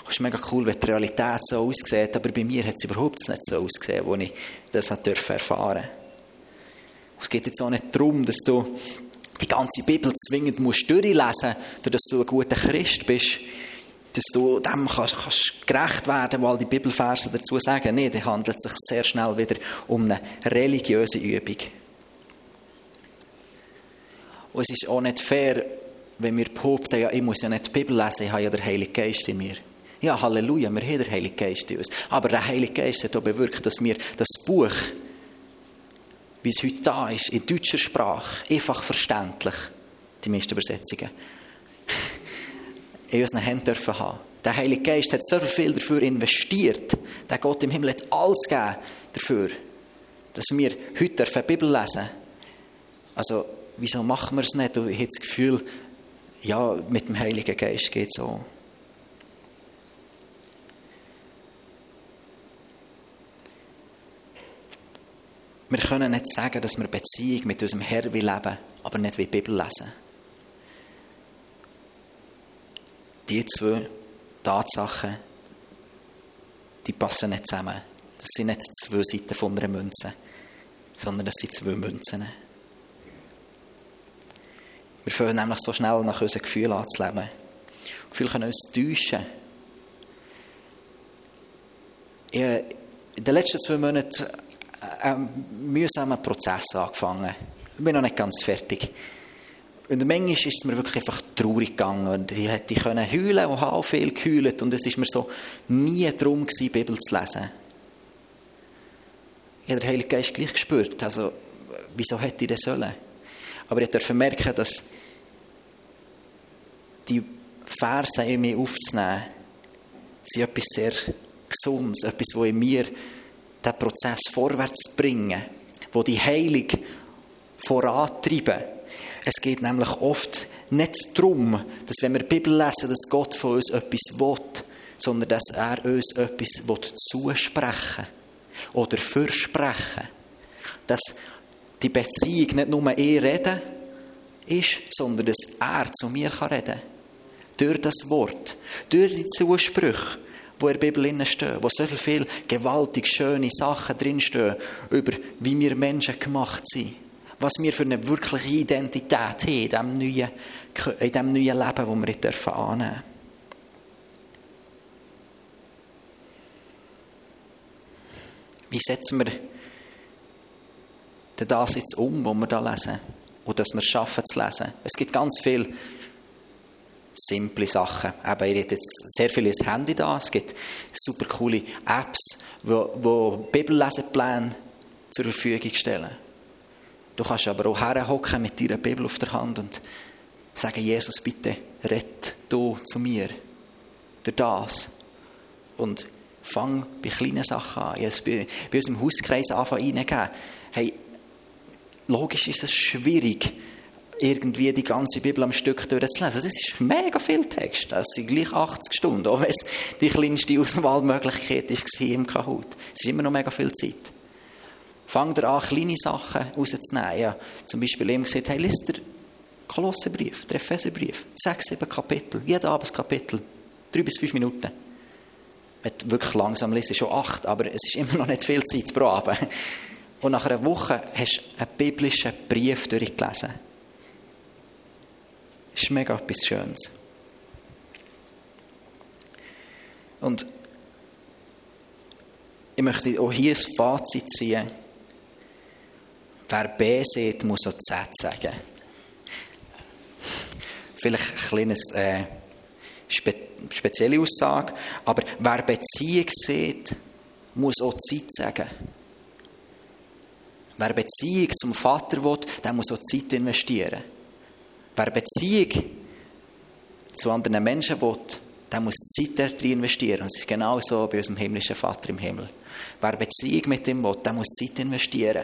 Das 0.04 0.16
ist 0.16 0.20
mega 0.20 0.40
cool, 0.52 0.66
wenn 0.66 0.80
die 0.80 0.88
Realität 0.88 1.40
so 1.42 1.60
aussieht. 1.68 2.16
Aber 2.16 2.30
bei 2.30 2.44
mir 2.44 2.66
hat 2.66 2.76
es 2.78 2.86
überhaupt 2.86 3.20
nicht 3.30 3.46
so 3.46 3.58
ausgesehen, 3.58 4.10
als 4.10 4.24
ich 4.24 4.34
das 4.72 4.90
erfahren 4.90 5.84
durfte. 5.84 5.90
Es 7.22 7.30
geht 7.30 7.46
jetzt 7.46 7.62
auch 7.62 7.70
nicht 7.70 7.84
darum, 7.92 8.26
dass 8.26 8.38
du 8.44 8.78
die 9.40 9.48
ganze 9.48 9.84
Bibel 9.84 10.12
zwingend 10.28 10.60
musst 10.60 10.90
durchlesen 10.90 11.20
musst, 11.22 11.58
damit 11.84 12.02
du 12.10 12.20
ein 12.22 12.26
guter 12.26 12.56
Christ 12.56 13.06
bist. 13.06 13.40
Dass 14.14 14.24
du 14.34 14.60
dem 14.60 14.88
kannst, 14.88 15.16
kannst 15.16 15.66
gerecht 15.66 16.08
werden, 16.08 16.42
weil 16.42 16.58
die 16.58 16.66
Bibelverse 16.66 17.30
dazu 17.32 17.58
sagen. 17.60 17.96
Nein, 17.96 18.12
dann 18.12 18.26
handelt 18.26 18.58
es 18.58 18.70
sich 18.70 18.78
sehr 18.90 19.04
schnell 19.04 19.38
wieder 19.38 19.56
um 19.88 20.04
eine 20.04 20.20
religiöse 20.44 21.20
Übung. 21.20 21.58
Und 24.54 24.64
es 24.64 24.70
ist 24.70 24.90
auch 24.90 25.02
nicht 25.02 25.20
fair, 25.20 25.66
wenn 26.20 26.38
wir 26.38 26.46
behaupten, 26.46 27.00
ja, 27.00 27.12
ich 27.12 27.22
muss 27.22 27.42
ja 27.42 27.50
nicht 27.50 27.68
die 27.68 27.72
Bibel 27.72 27.96
lesen, 27.96 28.24
ich 28.24 28.32
habe 28.32 28.44
ja 28.44 28.50
den 28.50 28.64
Heiligen 28.64 28.94
Geist 28.94 29.28
in 29.28 29.38
mir. 29.38 29.56
Ja, 30.02 30.20
Halleluja, 30.20 30.70
wir 30.70 30.82
haben 30.82 30.98
den 30.98 31.12
Heiligen 31.12 31.36
Geist 31.36 31.70
in 31.72 31.78
uns. 31.78 31.90
Aber 32.10 32.28
der 32.28 32.46
Heilige 32.46 32.74
Geist 32.74 33.04
hat 33.04 33.16
auch 33.16 33.22
bewirkt, 33.22 33.66
dass 33.66 33.76
wir 33.80 33.96
das 34.18 34.28
Buch, 34.46 34.74
wie 36.44 36.50
es 36.50 36.64
heute 36.64 36.82
da 36.82 37.10
ist, 37.10 37.30
in 37.30 37.46
deutscher 37.46 37.78
Sprache, 37.78 38.46
einfach 38.50 38.82
verständlich, 38.82 39.54
die 40.24 40.30
meisten 40.30 40.52
Übersetzungen, 40.52 41.12
in 43.10 43.22
unseren 43.22 43.42
Händen 43.42 43.66
dürfen 43.66 44.00
haben. 44.00 44.20
Der 44.44 44.58
Heilige 44.58 44.82
Geist 44.82 45.14
hat 45.14 45.24
so 45.24 45.40
viel 45.40 45.74
dafür 45.74 46.02
investiert. 46.02 46.98
Der 47.30 47.38
Gott 47.38 47.64
im 47.64 47.70
Himmel 47.70 47.92
hat 47.92 48.04
alles 48.12 48.42
gegeben 48.50 48.76
dafür, 49.14 49.50
dass 50.34 50.46
wir 50.52 50.72
heute 51.00 51.24
die 51.24 51.42
Bibel 51.44 51.72
lesen 51.72 52.02
dürfen. 52.02 52.10
Also, 53.14 53.46
wieso 53.82 54.04
machen 54.04 54.38
wir 54.38 54.44
es 54.44 54.54
nicht? 54.54 54.78
Und 54.78 54.90
ich 54.90 54.98
habe 54.98 55.08
das 55.08 55.20
Gefühl, 55.20 55.66
ja, 56.44 56.80
mit 56.90 57.10
dem 57.10 57.18
Heiligen 57.18 57.58
Geist 57.58 57.92
geht 57.92 58.10
es 58.10 58.14
so. 58.16 58.46
Wir 65.70 65.80
können 65.80 66.12
nicht 66.12 66.32
sagen, 66.32 66.62
dass 66.62 66.78
wir 66.78 66.88
Beziehung 66.88 67.48
mit 67.48 67.62
unserem 67.62 67.82
Herrn 67.82 68.12
leben, 68.12 68.58
aber 68.84 68.98
nicht 68.98 69.18
wie 69.18 69.26
die 69.26 69.32
Bibel 69.42 69.56
lesen. 69.56 69.92
Die 73.30 73.46
zwei 73.46 73.88
Tatsachen, 74.44 75.18
die 76.86 76.92
passen 76.92 77.30
nicht 77.30 77.48
zusammen. 77.48 77.82
Das 78.18 78.28
sind 78.36 78.48
nicht 78.48 78.62
zwei 78.84 79.02
Seiten 79.04 79.34
von 79.34 79.58
einer 79.58 79.70
Münze, 79.70 80.14
sondern 80.98 81.26
das 81.26 81.36
sind 81.40 81.54
zwei 81.54 81.76
Münzen. 81.76 82.26
Wir 85.04 85.12
fangen 85.12 85.36
nämlich 85.36 85.60
so 85.60 85.74
schnell 85.74 86.04
nach 86.04 86.22
unseren 86.22 86.42
Gefühlen 86.44 86.74
an 86.74 86.88
zu 86.88 87.04
leben. 87.04 87.30
Viele 88.12 88.30
können 88.30 88.46
uns 88.46 88.72
täuschen. 88.74 89.26
In 92.32 92.64
den 93.18 93.34
letzten 93.34 93.60
zwei 93.60 93.78
Monaten 93.78 94.26
einen 95.02 95.46
mühsamen 95.62 96.22
Prozess 96.22 96.66
angefangen. 96.76 97.36
Ich 97.78 97.84
bin 97.84 97.96
noch 97.96 98.02
nicht 98.02 98.16
ganz 98.16 98.44
fertig. 98.44 98.92
Und 99.90 100.06
manchmal 100.06 100.32
ist 100.32 100.46
es 100.46 100.64
mir 100.64 100.78
wirklich 100.78 100.98
einfach 100.98 101.22
traurig 101.36 101.70
gegangen. 101.70 102.08
Und 102.08 102.32
ich 102.32 102.48
hätte 102.48 102.76
können 102.76 103.12
heulen 103.12 103.46
und 103.48 103.60
habe 103.60 103.84
viel 103.84 104.14
geheult. 104.14 104.62
Und 104.62 104.74
es 104.74 104.86
war 104.86 105.00
mir 105.00 105.06
so 105.06 105.30
nie 105.68 106.10
darum, 106.16 106.48
die 106.48 106.70
Bibel 106.70 106.98
zu 106.98 107.16
lesen. 107.16 107.52
Ich 109.66 109.72
habe 109.72 109.82
den 109.82 109.90
Heiligen 109.90 110.10
Geist 110.10 110.34
gleich 110.34 110.54
gespürt. 110.54 111.04
Also, 111.04 111.34
wieso 111.96 112.20
hätte 112.20 112.46
ich 112.46 112.50
das 112.50 112.62
sollen? 112.62 112.94
Aber 113.72 113.82
ich 113.84 113.90
durfte 113.90 114.14
merken, 114.14 114.54
dass 114.54 114.84
die 117.08 117.24
Verse 117.66 118.22
in 118.22 118.42
mir 118.42 118.58
aufzunehmen, 118.58 119.24
sind 120.24 120.44
etwas 120.44 120.66
sehr 120.76 120.92
Gesundes, 121.48 122.04
etwas, 122.04 122.28
das 122.34 122.44
in 122.44 122.60
mir 122.60 122.84
den 122.84 123.74
Prozess 123.80 124.20
vorwärts 124.30 124.90
bringen, 124.94 125.42
wo 125.94 126.04
die 126.04 126.20
Heilung 126.20 126.68
vorantreiben. 127.66 128.62
Es 129.24 129.36
geht 129.42 129.62
nämlich 129.62 129.90
oft 130.02 130.48
nicht 130.70 131.18
darum, 131.18 131.64
dass 131.86 131.96
wenn 132.02 132.12
wir 132.12 132.24
die 132.24 132.26
Bibel 132.26 132.54
lesen, 132.54 132.90
dass 132.90 133.10
Gott 133.10 133.36
von 133.36 133.56
uns 133.56 133.70
etwas 133.70 134.20
will, 134.20 134.64
sondern 134.98 135.30
dass 135.30 135.50
er 135.54 135.86
uns 135.86 136.14
etwas 136.18 136.68
will 136.68 136.82
zusprechen 136.98 138.06
oder 138.74 138.98
versprechen. 138.98 140.10
Dass 140.88 141.00
die 141.82 141.90
Beziehung 141.90 142.56
nicht 142.56 142.70
nur 142.70 142.98
er 142.98 143.24
reden 143.24 143.62
ist, 144.48 144.82
sondern 144.92 145.26
dass 145.26 145.38
er 145.60 145.92
zu 145.94 146.10
mir 146.10 146.32
reden 146.42 146.66
kann. 146.66 146.82
Durch 147.58 147.82
das 147.82 148.10
Wort, 148.10 148.56
durch 148.90 149.16
die 149.16 149.26
Zusprüche, 149.28 150.18
die 150.60 150.66
in 150.66 150.72
der 150.72 150.80
Bibel 150.80 151.26
stehen, 151.26 151.58
wo 151.62 151.70
so 151.70 151.86
viele 151.86 152.26
gewaltig 152.48 153.08
schöne 153.08 153.50
Sachen 153.52 153.98
drinstehen, 153.98 154.56
über 154.90 155.14
wie 155.40 155.60
wir 155.60 155.76
Menschen 155.76 156.20
gemacht 156.20 156.64
sind. 156.68 156.96
Was 157.40 157.54
wir 157.60 157.74
für 157.74 157.84
eine 157.84 158.08
wirkliche 158.08 158.50
Identität 158.50 159.14
haben 159.20 159.42
in 159.62 159.70
diesem 159.70 159.98
neuen, 159.98 160.30
in 161.00 161.12
diesem 161.12 161.34
neuen 161.34 161.58
Leben, 161.58 162.20
das 162.22 162.46
wir 162.46 162.56
annehmen 162.56 162.94
dürfen. 162.94 163.04
Wie 168.70 168.80
setzen 168.80 169.20
wir 169.20 169.51
denn 171.42 171.48
das 171.48 171.76
jetzt 171.76 171.98
um, 171.98 172.24
was 172.24 172.36
wir 172.36 172.48
da 172.48 172.60
lesen? 172.60 173.00
Und 173.46 173.60
dass 173.60 173.70
wir 173.74 173.80
es 173.80 173.86
schaffen 173.86 174.24
zu 174.26 174.40
lesen. 174.40 174.74
Es 174.84 174.92
gibt 174.94 175.12
ganz 175.12 175.40
viele 175.42 175.68
simple 177.16 177.68
Sachen. 177.68 178.14
Eben, 178.24 178.56
ihr 178.56 178.62
habt 178.62 178.72
jetzt 178.72 179.16
sehr 179.16 179.30
viele 179.30 179.52
Handy 179.66 179.96
da. 179.96 180.18
Es 180.18 180.30
gibt 180.30 180.56
super 180.94 181.26
coole 181.26 181.64
Apps, 181.86 182.38
die 182.64 183.52
Bibellesepläne 183.52 184.56
zur 185.10 185.26
Verfügung 185.26 185.74
stellen. 185.74 186.12
Du 187.16 187.24
kannst 187.24 187.48
aber 187.48 187.70
auch 187.70 187.82
herhocken 187.82 188.42
mit 188.42 188.60
deiner 188.60 188.78
Bibel 188.78 189.06
auf 189.06 189.20
der 189.20 189.34
Hand 189.34 189.60
und 189.60 189.82
sagen, 190.54 190.82
Jesus, 190.82 191.22
bitte, 191.22 191.58
rett 191.84 192.36
du 192.50 192.78
zu 192.86 193.00
mir. 193.00 193.30
Durch 194.24 194.36
das. 194.36 194.90
Und 195.78 196.08
fang 196.44 196.86
bei 197.02 197.10
kleinen 197.10 197.44
Sachen 197.44 197.84
an. 197.84 198.02
Ich 198.02 198.24
bei, 198.24 198.48
bei 198.72 198.78
unserem 198.78 199.02
Hauskreis 199.02 199.52
anfangen 199.52 199.98
reingeben. 199.98 200.30
Hey, 200.72 200.94
logisch 202.08 202.48
ist 202.48 202.64
es 202.64 202.74
schwierig, 202.74 203.54
irgendwie 204.22 204.72
die 204.72 204.84
ganze 204.84 205.20
Bibel 205.20 205.44
am 205.44 205.52
Stück 205.52 205.90
durchzulesen. 205.90 206.42
Das 206.44 206.46
ist 206.46 206.80
mega 206.80 207.18
viel 207.18 207.46
Text. 207.46 207.92
Das 207.92 208.06
sind 208.14 208.28
gleich 208.28 208.54
80 208.54 208.94
Stunden, 208.94 209.28
auch 209.28 209.42
wenn 209.42 209.50
es 209.50 209.66
die 210.00 210.10
kleinste 210.10 210.60
Auswahlmöglichkeit 210.60 211.70
war 211.72 212.08
im 212.08 212.28
Kahoot. 212.28 212.68
Es 212.94 213.02
ist 213.02 213.10
immer 213.10 213.24
noch 213.24 213.32
mega 213.32 213.50
viel 213.50 213.72
Zeit. 213.72 214.14
Fangt 215.08 215.38
ihr 215.40 215.44
an, 215.44 215.62
kleine 215.62 215.96
Sachen 215.98 216.46
rauszunehmen. 216.56 217.20
Ja, 217.20 217.36
zum 217.66 217.80
Beispiel 217.80 218.10
ihm 218.12 218.24
gesagt, 218.24 218.50
hey, 218.50 218.60
liest 218.60 218.88
der 218.88 218.96
Kolossenbrief, 219.68 220.46
der 220.46 220.58
Epheserbrief. 220.58 221.26
Sechs, 221.36 221.66
sieben 221.70 221.90
Kapitel, 221.90 222.42
jeden 222.46 222.66
Abend 222.66 222.94
Kapitel. 222.94 223.42
Drei 223.92 224.04
bis 224.04 224.20
fünf 224.20 224.34
Minuten. 224.34 224.72
Wenn 225.84 225.92
du 225.98 226.12
wirklich 226.12 226.34
langsam 226.36 226.72
liest, 226.74 226.96
schon 226.96 227.12
acht, 227.12 227.46
aber 227.46 227.66
es 227.66 227.82
ist 227.84 227.96
immer 227.96 228.20
noch 228.20 228.28
nicht 228.28 228.44
viel 228.44 228.64
Zeit 228.64 228.94
pro 228.94 229.06
Abend. 229.08 229.38
Und 230.22 230.32
nach 230.32 230.46
einer 230.46 230.64
Woche 230.64 231.02
hast 231.16 231.38
du 231.38 231.62
einen 231.64 231.78
biblischen 231.78 232.32
Brief 232.48 232.88
durchgelesen. 232.88 233.50
Das 235.74 235.84
ist 235.84 235.92
mega 235.92 236.16
etwas 236.16 236.46
Schönes. 236.46 236.92
Und 240.20 240.46
ich 242.76 242.84
möchte 242.84 243.20
auch 243.20 243.32
hier 243.32 243.56
ein 243.56 243.76
Fazit 243.76 244.30
ziehen. 244.30 244.68
Wer 246.50 246.68
B 246.68 247.04
sieht, 247.04 247.44
muss 247.44 247.66
auch 247.66 247.74
Z 247.74 248.10
sagen. 248.14 248.54
Vielleicht 250.96 251.32
ein 251.32 251.38
kleines 251.38 251.92
äh, 251.94 252.24
spe 253.08 253.34
spezielle 253.70 254.20
Aussage, 254.20 254.74
aber 255.06 255.24
wer 255.40 255.62
Beziehung 255.62 256.26
sieht, 256.30 256.96
muss 257.56 257.76
auch 257.82 257.96
Zeit 258.00 258.26
sagen. 258.30 258.68
Wer 260.82 260.94
Beziehung 260.94 261.50
zum 261.56 261.74
Vater 261.76 262.24
will, 262.24 262.40
der 262.64 262.74
muss 262.74 262.92
auch 262.92 262.98
Zeit 262.98 263.32
investieren. 263.34 264.02
Wer 264.96 265.12
Beziehung 265.12 265.84
zu 267.14 267.30
anderen 267.30 267.64
Menschen 267.64 268.02
will, 268.02 268.18
der 268.72 268.80
muss 268.80 268.96
Zeit 268.96 269.38
dort 269.38 269.62
investieren. 269.62 270.22
Und 270.22 270.26
es 270.34 270.40
ist 270.40 270.48
genauso 270.48 271.06
bei 271.06 271.18
unserem 271.18 271.38
himmlischen 271.38 271.76
Vater 271.76 272.10
im 272.10 272.18
Himmel. 272.18 272.50
Wer 273.00 273.16
Beziehung 273.16 273.70
mit 273.70 273.88
ihm 273.88 274.04
will, 274.04 274.18
der 274.26 274.34
muss 274.34 274.48
Zeit 274.48 274.80
investieren. 274.80 275.44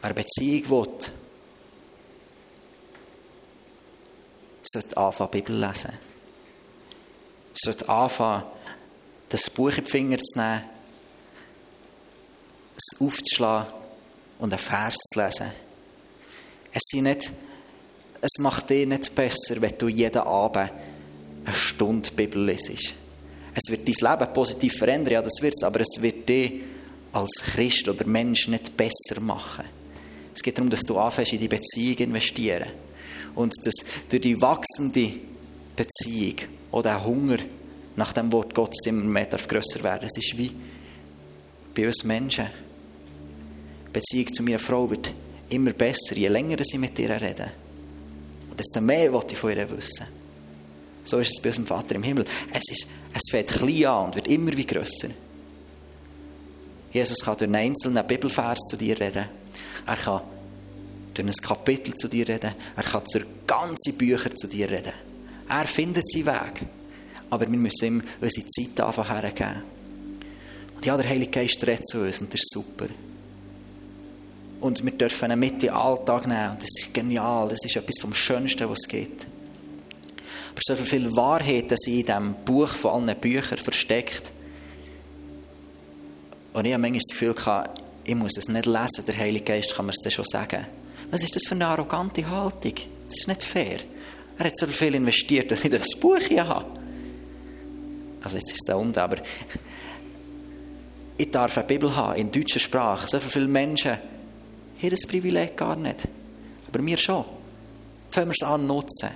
Wer 0.00 0.14
Beziehung 0.14 0.70
will, 0.70 1.10
sollte 4.62 4.96
anfangen, 4.96 5.30
die 5.32 5.42
Bibel 5.42 5.60
lesen. 5.60 5.92
Sollte 7.52 7.88
anfangen, 7.90 8.44
das 9.28 9.50
Buch 9.50 9.76
in 9.76 9.84
die 9.84 9.90
Finger 9.90 10.16
zu 10.16 10.38
nehmen, 10.38 10.75
es 12.76 13.00
aufzuschlagen 13.00 13.72
und 14.38 14.52
einen 14.52 14.58
Vers 14.58 14.96
zu 14.96 15.20
lesen. 15.20 15.52
Es 16.72 16.82
nicht 16.92 17.32
es 18.20 18.38
macht 18.38 18.70
dich 18.70 18.88
nicht 18.88 19.14
besser, 19.14 19.60
wenn 19.60 19.78
du 19.78 19.88
jeden 19.88 20.22
Abend 20.22 20.72
eine 21.44 21.54
Stunde 21.54 22.10
Bibel 22.10 22.44
lesest. 22.44 22.94
Es 23.54 23.70
wird 23.70 23.88
dein 23.88 24.18
Leben 24.18 24.32
positiv 24.32 24.78
verändern, 24.78 25.12
ja, 25.12 25.22
das 25.22 25.40
wird 25.40 25.54
es, 25.56 25.62
aber 25.62 25.80
es 25.80 26.00
wird 26.00 26.28
dich 26.28 26.52
als 27.12 27.40
Christ 27.42 27.88
oder 27.88 28.06
Mensch 28.06 28.48
nicht 28.48 28.76
besser 28.76 29.20
machen. 29.20 29.64
Es 30.34 30.42
geht 30.42 30.58
darum, 30.58 30.70
dass 30.70 30.80
du 30.80 30.98
anfängst, 30.98 31.34
in 31.34 31.40
die 31.40 31.48
Beziehung 31.48 31.96
zu 31.96 32.02
investieren. 32.02 32.68
Und 33.34 33.54
dass 33.64 33.74
durch 34.08 34.22
die 34.22 34.40
wachsende 34.40 35.12
Beziehung 35.74 36.36
oder 36.72 36.90
der 36.90 37.04
Hunger 37.04 37.38
nach 37.94 38.12
dem 38.12 38.32
Wort 38.32 38.54
Gottes 38.54 38.86
immer 38.86 39.04
mehr 39.04 39.26
grösser 39.26 39.82
werden. 39.82 40.08
Es 40.10 40.18
ist 40.18 40.36
wie 40.36 40.52
bei 41.74 41.86
uns 41.86 42.04
Menschen. 42.04 42.46
Beziehung 44.00 44.32
zu 44.32 44.42
meiner 44.42 44.58
Frau 44.58 44.90
wird 44.90 45.12
immer 45.48 45.72
besser, 45.72 46.16
je 46.16 46.28
länger 46.28 46.56
sie 46.62 46.78
mit 46.78 46.98
ihr 46.98 47.10
reden 47.20 47.50
desto 48.56 48.80
mehr 48.80 49.12
wollte 49.12 49.34
ich 49.34 49.38
von 49.38 49.50
ihr 49.50 49.70
wissen. 49.70 50.06
So 51.04 51.18
ist 51.18 51.36
es 51.36 51.42
bei 51.42 51.50
unserem 51.50 51.66
Vater 51.66 51.94
im 51.94 52.02
Himmel. 52.02 52.24
Es, 52.52 52.62
ist, 52.70 52.86
es 53.12 53.22
fängt 53.30 53.48
klein 53.48 53.86
an 53.86 54.06
und 54.06 54.14
wird 54.16 54.26
immer 54.26 54.56
wie 54.56 54.66
grösser. 54.66 55.08
Jesus 56.92 57.18
kann 57.18 57.36
durch 57.36 57.48
einen 57.48 57.56
einzelnen 57.56 58.06
Bibelvers 58.06 58.58
zu 58.70 58.76
dir 58.76 58.98
reden. 58.98 59.26
Er 59.86 59.96
kann 59.96 60.22
durch 61.14 61.28
ein 61.28 61.32
Kapitel 61.34 61.94
zu 61.94 62.08
dir 62.08 62.26
reden. 62.26 62.54
Er 62.76 62.82
kann 62.82 63.02
durch 63.12 63.24
ganze 63.46 63.92
Bücher 63.92 64.34
zu 64.34 64.48
dir 64.48 64.70
reden. 64.70 64.92
Er 65.48 65.66
findet 65.66 66.08
seinen 66.08 66.26
Weg. 66.26 66.66
Aber 67.30 67.50
wir 67.50 67.58
müssen 67.58 67.84
ihm 67.84 68.02
unsere 68.20 68.46
Zeit 68.46 68.80
einfach 68.80 69.08
hergeben. 69.08 69.62
Und 70.74 70.86
ja, 70.86 70.96
der 70.96 71.08
Heilige 71.08 71.30
Geist 71.30 71.64
redet 71.66 71.86
zu 71.86 72.00
uns 72.00 72.20
und 72.20 72.32
das 72.32 72.40
ist 72.40 72.50
super. 72.52 72.86
Und 74.60 74.84
wir 74.84 74.92
dürfen 74.92 75.30
ihn 75.30 75.38
mit 75.38 75.52
in 75.52 75.58
den 75.60 75.70
Alltag 75.70 76.26
nehmen. 76.26 76.52
Und 76.52 76.62
das 76.62 76.70
ist 76.78 76.94
genial. 76.94 77.48
Das 77.48 77.64
ist 77.64 77.76
etwas 77.76 77.96
vom 78.00 78.14
Schönsten, 78.14 78.68
was 78.68 78.78
es 78.82 78.88
gibt. 78.88 79.26
Aber 80.52 80.60
so 80.62 80.74
viele 80.76 81.14
Wahrheiten 81.14 81.76
sind 81.76 81.94
in 81.94 82.06
diesem 82.06 82.34
Buch 82.44 82.68
von 82.68 83.08
allen 83.08 83.20
Büchern 83.20 83.58
versteckt. 83.58 84.32
Und 86.54 86.64
ich 86.64 86.72
habe 86.72 86.80
manchmal 86.80 87.00
das 87.00 87.18
Gefühl, 87.18 87.34
ich 88.04 88.14
muss 88.14 88.38
es 88.38 88.48
nicht 88.48 88.64
lesen, 88.64 89.04
der 89.06 89.18
Heilige 89.18 89.44
Geist 89.44 89.74
kann 89.74 89.84
mir 89.84 89.92
es 89.92 90.00
dann 90.02 90.12
schon 90.12 90.24
sagen. 90.24 90.66
Was 91.10 91.22
ist 91.22 91.36
das 91.36 91.42
für 91.46 91.54
eine 91.54 91.66
arrogante 91.66 92.28
Haltung? 92.28 92.74
Das 93.08 93.18
ist 93.18 93.28
nicht 93.28 93.42
fair. 93.42 93.80
Er 94.38 94.46
hat 94.46 94.56
so 94.56 94.66
viel 94.66 94.94
investiert, 94.94 95.50
dass 95.50 95.64
ich 95.64 95.70
das 95.70 95.88
Buch 96.00 96.18
hier 96.26 96.48
habe. 96.48 96.66
Also 98.22 98.38
jetzt 98.38 98.52
ist 98.52 98.60
es 98.62 98.66
da 98.66 98.76
unten, 98.76 98.98
aber 98.98 99.16
ich 101.18 101.30
darf 101.30 101.58
eine 101.58 101.66
Bibel 101.66 101.94
haben 101.94 102.18
in 102.18 102.32
deutscher 102.32 102.60
Sprache. 102.60 103.06
So 103.06 103.20
viele 103.20 103.48
Menschen 103.48 103.98
haben 104.80 104.90
das 104.90 105.06
Privileg 105.06 105.56
gar 105.56 105.76
nicht. 105.76 106.08
Aber 106.68 106.84
wir 106.84 106.98
schon. 106.98 107.24
Fangen 108.10 108.28
wir 108.28 108.34
es 108.38 108.46
an 108.46 108.66
nutzen. 108.66 109.10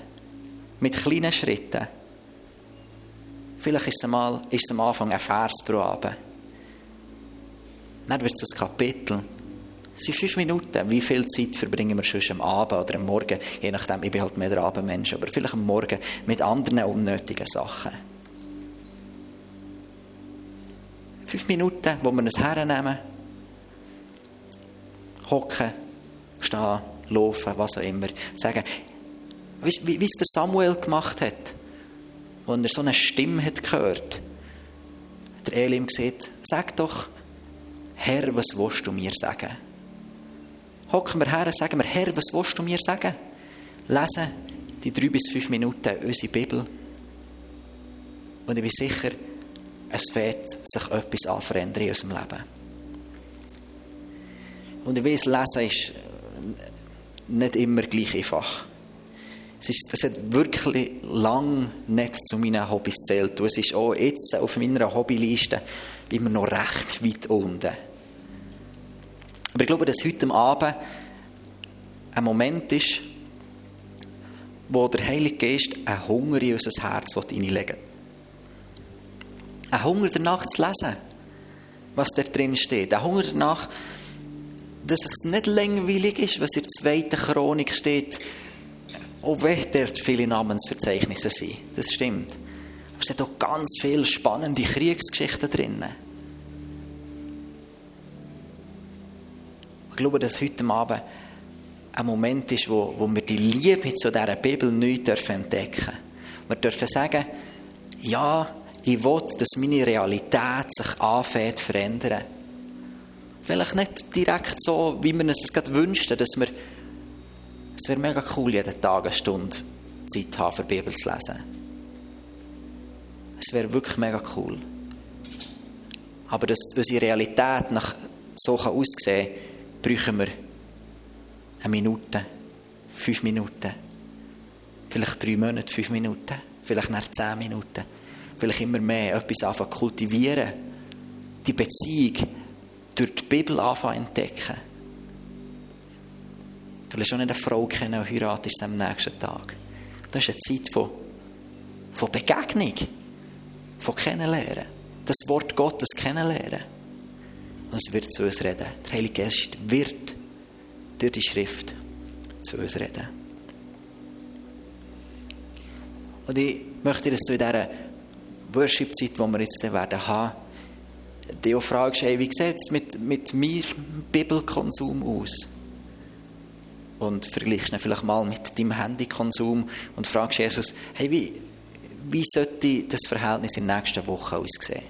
Mit 0.81 0.97
kleinen 0.97 1.33
Schritten. 1.33 1.87
Vielleicht 3.59 3.89
ist 3.89 4.03
es, 4.03 4.09
mal, 4.09 4.41
ist 4.51 4.65
es 4.65 4.71
am 4.71 4.81
Anfang 4.81 5.13
ein 5.13 5.21
Vers 5.21 5.53
pro 5.65 5.79
Abend. 5.81 6.17
Dann 8.07 8.21
wird 8.23 8.33
es 8.33 8.53
ein 8.53 8.59
Kapitel. 8.59 9.23
Es 9.95 10.05
sind 10.05 10.15
fünf 10.15 10.37
Minuten. 10.39 10.91
Wie 10.91 11.01
viel 11.03 11.27
Zeit 11.27 11.55
verbringen 11.57 11.97
wir 11.97 12.05
schon 12.05 12.23
am 12.31 12.41
Abend 12.41 12.81
oder 12.81 12.95
am 12.95 13.05
Morgen? 13.05 13.39
Je 13.61 13.71
nachdem, 13.71 14.03
ich 14.03 14.11
bin 14.11 14.23
halt 14.23 14.39
mehr 14.39 14.49
der 14.49 14.63
Abendmensch, 14.65 15.13
aber 15.13 15.27
vielleicht 15.27 15.53
am 15.53 15.67
Morgen 15.67 15.99
mit 16.27 16.41
anderen 16.41 16.85
unnötigen 16.85 17.47
Sachen. 17.47 17.93
Fünf 21.27 21.49
Minuten, 21.49 21.99
wo 22.03 22.11
wir 22.11 22.27
es 22.27 22.39
hernehmen, 22.39 22.99
hocken, 25.31 25.73
stehen, 26.41 26.81
laufen, 27.09 27.53
was 27.57 27.77
auch 27.77 27.83
immer. 27.83 28.09
Sagen, 28.35 28.65
wie, 29.63 30.05
es 30.05 30.11
der 30.19 30.27
Samuel 30.27 30.75
gemacht 30.75 31.21
hat, 31.21 31.55
wo 32.47 32.55
er 32.55 32.69
so 32.69 32.81
eine 32.81 32.95
Stimme 32.95 33.45
hat 33.45 33.63
gehört. 33.63 34.21
Der 35.47 35.55
Elim 35.55 35.87
gesagt, 35.87 36.31
sag 36.43 36.77
doch, 36.77 37.09
Herr, 37.95 38.35
was 38.35 38.57
willst 38.57 38.87
du 38.87 38.93
mir 38.93 39.11
sagen? 39.15 39.51
Hocken 40.93 41.21
wir 41.21 41.31
her 41.31 41.47
und 41.47 41.57
sagen 41.57 41.79
wir, 41.79 41.85
Herr, 41.85 42.17
was 42.17 42.33
willst 42.33 42.59
du 42.59 42.63
mir 42.63 42.79
sagen? 42.81 43.15
Lesen 43.89 44.29
die 44.83 44.93
drei 44.93 45.09
bis 45.09 45.31
fünf 45.31 45.51
Minuten 45.51 45.97
unsere 46.05 46.33
Bibel. 46.33 46.65
Und 48.47 48.57
ich 48.57 48.63
bin 48.63 48.71
sicher, 48.71 49.11
es 49.91 50.15
wird 50.15 50.51
sich 50.65 50.91
etwas 50.91 51.27
anverändern 51.27 51.83
in 51.83 51.89
unserem 51.91 52.11
Leben. 52.11 52.60
Und 54.91 54.99
ich 54.99 55.05
weiß, 55.05 55.27
Lesen 55.27 55.69
ist 55.69 55.93
nicht 57.29 57.55
immer 57.55 57.83
gleich 57.83 58.17
einfach. 58.17 58.65
Es, 59.61 59.69
ist, 59.69 59.89
das 59.93 60.03
hat 60.03 60.33
wirklich 60.33 60.91
lang 61.05 61.71
nicht 61.87 62.17
zu 62.27 62.37
meinen 62.37 62.69
Hobbys 62.69 62.97
zählt. 63.07 63.39
es 63.39 63.57
ist 63.57 63.73
auch 63.73 63.95
jetzt 63.95 64.35
auf 64.35 64.57
meiner 64.57 64.93
Hobbyliste 64.93 65.63
immer 66.11 66.29
noch 66.29 66.51
recht 66.51 67.05
weit 67.05 67.27
unten. 67.29 67.71
Aber 69.55 69.61
ich 69.61 69.67
glaube, 69.69 69.85
dass 69.85 70.05
heute 70.05 70.29
Abend 70.29 70.75
ein 72.17 72.25
Moment 72.25 72.73
ist, 72.73 72.99
wo 74.69 74.89
der 74.89 75.07
Heilige 75.07 75.37
Geist 75.37 75.71
einen 75.85 76.09
Hunger 76.09 76.43
in 76.43 76.55
unser 76.55 76.83
Herz 76.83 77.15
hineinlegen 77.15 77.77
will. 77.77 77.85
Ein 79.71 79.85
Hunger 79.85 80.09
danach 80.09 80.45
zu 80.47 80.63
lesen, 80.63 80.97
was 81.95 82.09
da 82.09 82.25
drin 82.25 82.57
steht. 82.57 82.93
Ein 82.93 83.05
Hunger 83.05 83.23
danach, 83.23 83.69
dass 84.87 85.05
es 85.05 85.25
nicht 85.25 85.47
langweilig 85.47 86.19
ist, 86.19 86.41
was 86.41 86.51
in 86.57 86.63
der 86.63 86.71
zweiten 86.71 87.17
Chronik 87.17 87.75
steht, 87.75 88.19
auch 89.23 89.43
wenn 89.43 89.59
dort 89.73 89.99
viele 89.99 90.27
Namensverzeichnisse 90.27 91.31
sind. 91.31 91.57
Das 91.77 91.93
stimmt. 91.93 92.33
Aber 92.33 93.01
es 93.01 93.07
sind 93.07 93.23
auch 93.23 93.39
ganz 93.39 93.79
viele 93.81 94.07
spannende 94.07 94.63
Kriegsgeschichten 94.63 95.51
drin. 95.51 95.85
Ich 99.91 99.97
glaube, 99.97 100.19
dass 100.19 100.41
heute 100.41 100.65
Abend 100.65 101.03
ein 101.93 102.07
Moment 102.07 102.51
ist, 102.53 102.69
wo, 102.69 102.95
wo 102.97 103.07
wir 103.09 103.23
die 103.23 103.37
Liebe 103.37 103.95
zu 103.95 104.11
dieser 104.11 104.37
Bibel 104.37 104.71
neu 104.71 104.95
entdecken 104.95 105.49
dürfen. 105.51 105.93
Wir 106.49 106.57
dürfen 106.57 106.89
sagen, 106.89 107.27
ja, 108.03 108.49
ich 108.85 109.05
will, 109.05 109.23
dass 109.39 109.49
meine 109.57 109.87
Realität 109.87 110.75
sich 110.75 111.01
anfängt 111.01 111.59
zu 111.59 111.65
verändern. 111.67 112.25
Vielleicht 113.43 113.75
nicht 113.75 114.15
direkt 114.15 114.57
so, 114.59 114.99
wie 115.01 115.13
wir 115.13 115.29
es 115.29 115.53
gerade 115.53 115.73
wünschten, 115.73 116.17
dass 116.17 116.31
wir, 116.37 116.49
es 117.77 117.89
wäre 117.89 117.99
mega 117.99 118.23
cool, 118.37 118.53
jeden 118.53 118.81
Tag 118.81 119.05
eine 119.05 119.13
Stunde 119.13 119.57
Zeit 120.07 120.39
haben, 120.39 120.57
für 120.57 120.65
die 120.65 120.77
Bibel 120.77 120.95
zu 120.95 121.11
lesen. 121.11 121.37
Es 123.41 123.53
wäre 123.53 123.73
wirklich 123.73 123.97
mega 123.97 124.23
cool. 124.37 124.59
Aber 126.29 126.47
dass 126.47 126.59
unsere 126.77 127.03
Realität 127.03 127.71
nach 127.71 127.95
so 128.37 128.59
aussehen 128.59 129.29
kann, 129.83 129.97
brauchen 129.97 130.19
wir 130.19 130.29
eine 131.63 131.71
Minute, 131.71 132.27
fünf 132.95 133.23
Minuten, 133.23 133.73
vielleicht 134.89 135.23
drei 135.23 135.37
Monate, 135.37 135.73
fünf 135.73 135.91
Minuten, 135.91 136.35
vielleicht 136.63 136.91
nach 136.91 137.11
zehn 137.11 137.39
Minuten 137.39 137.85
vielleicht 138.41 138.63
immer 138.63 138.81
mehr 138.81 139.15
etwas 139.15 139.45
anfangen 139.45 139.71
kultivieren. 139.71 140.53
Die 141.47 141.53
Beziehung 141.53 142.27
durch 142.95 143.15
die 143.15 143.25
Bibel 143.25 143.59
anfangen 143.61 144.07
entdecken. 144.07 144.57
Du 146.91 146.99
wirst 146.99 147.13
auch 147.13 147.19
nicht 147.19 147.31
eine 147.31 147.35
Frau 147.35 147.67
kennen 147.67 148.01
und 148.01 148.11
heiratest 148.11 148.63
am 148.63 148.77
nächsten 148.77 149.19
Tag. 149.19 149.55
Das 150.11 150.29
ist 150.29 150.31
eine 150.31 150.39
Zeit 150.39 150.73
von, 150.73 150.91
von 151.93 152.11
Begegnung, 152.11 152.75
von 153.79 153.95
Kennenlernen. 153.95 154.65
Das 155.05 155.17
Wort 155.29 155.55
Gottes 155.55 155.89
kennenlernen. 155.97 156.63
Und 157.71 157.79
es 157.79 157.93
wird 157.93 158.13
zu 158.13 158.25
uns 158.25 158.43
reden. 158.43 158.67
Der 158.85 158.93
Heilige 158.93 159.23
Geist 159.23 159.57
wird 159.67 160.17
durch 160.99 161.13
die 161.13 161.23
Schrift 161.23 161.75
zu 162.43 162.57
uns 162.57 162.79
reden. 162.79 163.09
Und 166.27 166.39
ich 166.39 166.61
möchte, 166.83 167.11
dass 167.11 167.21
du 167.21 167.33
in 167.33 167.39
dieser 167.39 167.69
Worship-Zeit, 168.53 169.13
die 169.15 169.19
wir 169.19 169.41
jetzt 169.41 169.63
werden 169.63 170.07
haben, 170.07 170.33
die 171.45 171.55
auch 171.55 171.63
fragst, 171.63 172.03
hey, 172.03 172.19
wie 172.19 172.31
sieht 172.33 172.57
es 172.57 172.71
mit, 172.71 173.01
mit 173.01 173.35
mir 173.35 173.63
Bibelkonsum 174.13 175.03
aus? 175.03 175.49
Und 176.99 177.27
vergleichst 177.27 177.73
ihn 177.73 177.79
vielleicht 177.79 178.05
mal 178.05 178.25
mit 178.25 178.59
deinem 178.59 178.73
Handykonsum 178.73 179.69
und 179.97 180.07
fragst 180.07 180.39
Jesus, 180.39 180.75
hey, 180.95 181.11
wie, 181.11 181.33
wie 182.09 182.25
sollte 182.27 182.83
das 182.85 183.01
Verhältnis 183.07 183.57
in 183.57 183.67
der 183.67 183.77
nächsten 183.77 184.07
Woche 184.07 184.37
aussehen? 184.37 184.83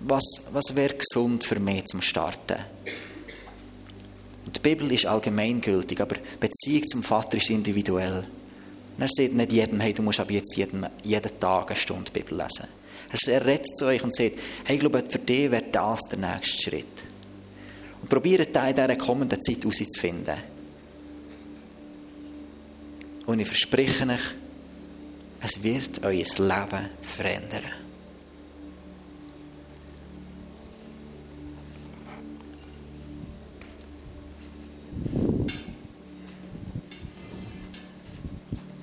Was, 0.00 0.24
was 0.52 0.74
wäre 0.74 0.94
gesund 0.94 1.42
für 1.44 1.58
mich 1.58 1.86
zum 1.86 2.02
Starten? 2.02 2.58
Und 4.44 4.56
die 4.56 4.60
Bibel 4.60 4.92
ist 4.92 5.06
allgemeingültig, 5.06 6.00
aber 6.00 6.16
Beziehung 6.38 6.86
zum 6.86 7.02
Vater 7.02 7.38
ist 7.38 7.50
individuell. 7.50 8.26
Und 8.96 9.02
er 9.02 9.08
sagt 9.08 9.34
nicht 9.34 9.52
jedem, 9.52 9.80
hey, 9.80 9.92
du 9.92 10.02
musst 10.02 10.20
aber 10.20 10.32
jetzt 10.32 10.56
jeden, 10.56 10.86
jeden 11.02 11.40
Tag 11.40 11.70
eine 11.70 11.76
Stunde 11.76 12.10
Bibel 12.12 12.36
lesen. 12.38 12.68
Er 13.26 13.46
redet 13.46 13.76
zu 13.76 13.86
euch 13.86 14.02
und 14.02 14.14
sagt, 14.14 14.38
hey, 14.64 14.76
ich 14.76 14.80
glaube, 14.80 15.02
für 15.08 15.18
dich 15.18 15.50
wäre 15.50 15.64
das 15.70 16.00
der 16.10 16.18
nächste 16.18 16.62
Schritt. 16.62 17.04
Und 18.02 18.08
probiert 18.08 18.54
da 18.54 18.68
in 18.68 18.74
dieser 18.74 18.96
kommenden 18.96 19.40
Zeit 19.40 19.62
herauszufinden. 19.62 20.36
Und 23.26 23.40
ich 23.40 23.46
verspreche 23.46 24.04
euch, 24.04 24.20
es 25.40 25.62
wird 25.62 26.04
euer 26.04 26.12
Leben 26.12 26.90
verändern. 27.02 27.64
thank 35.14 35.35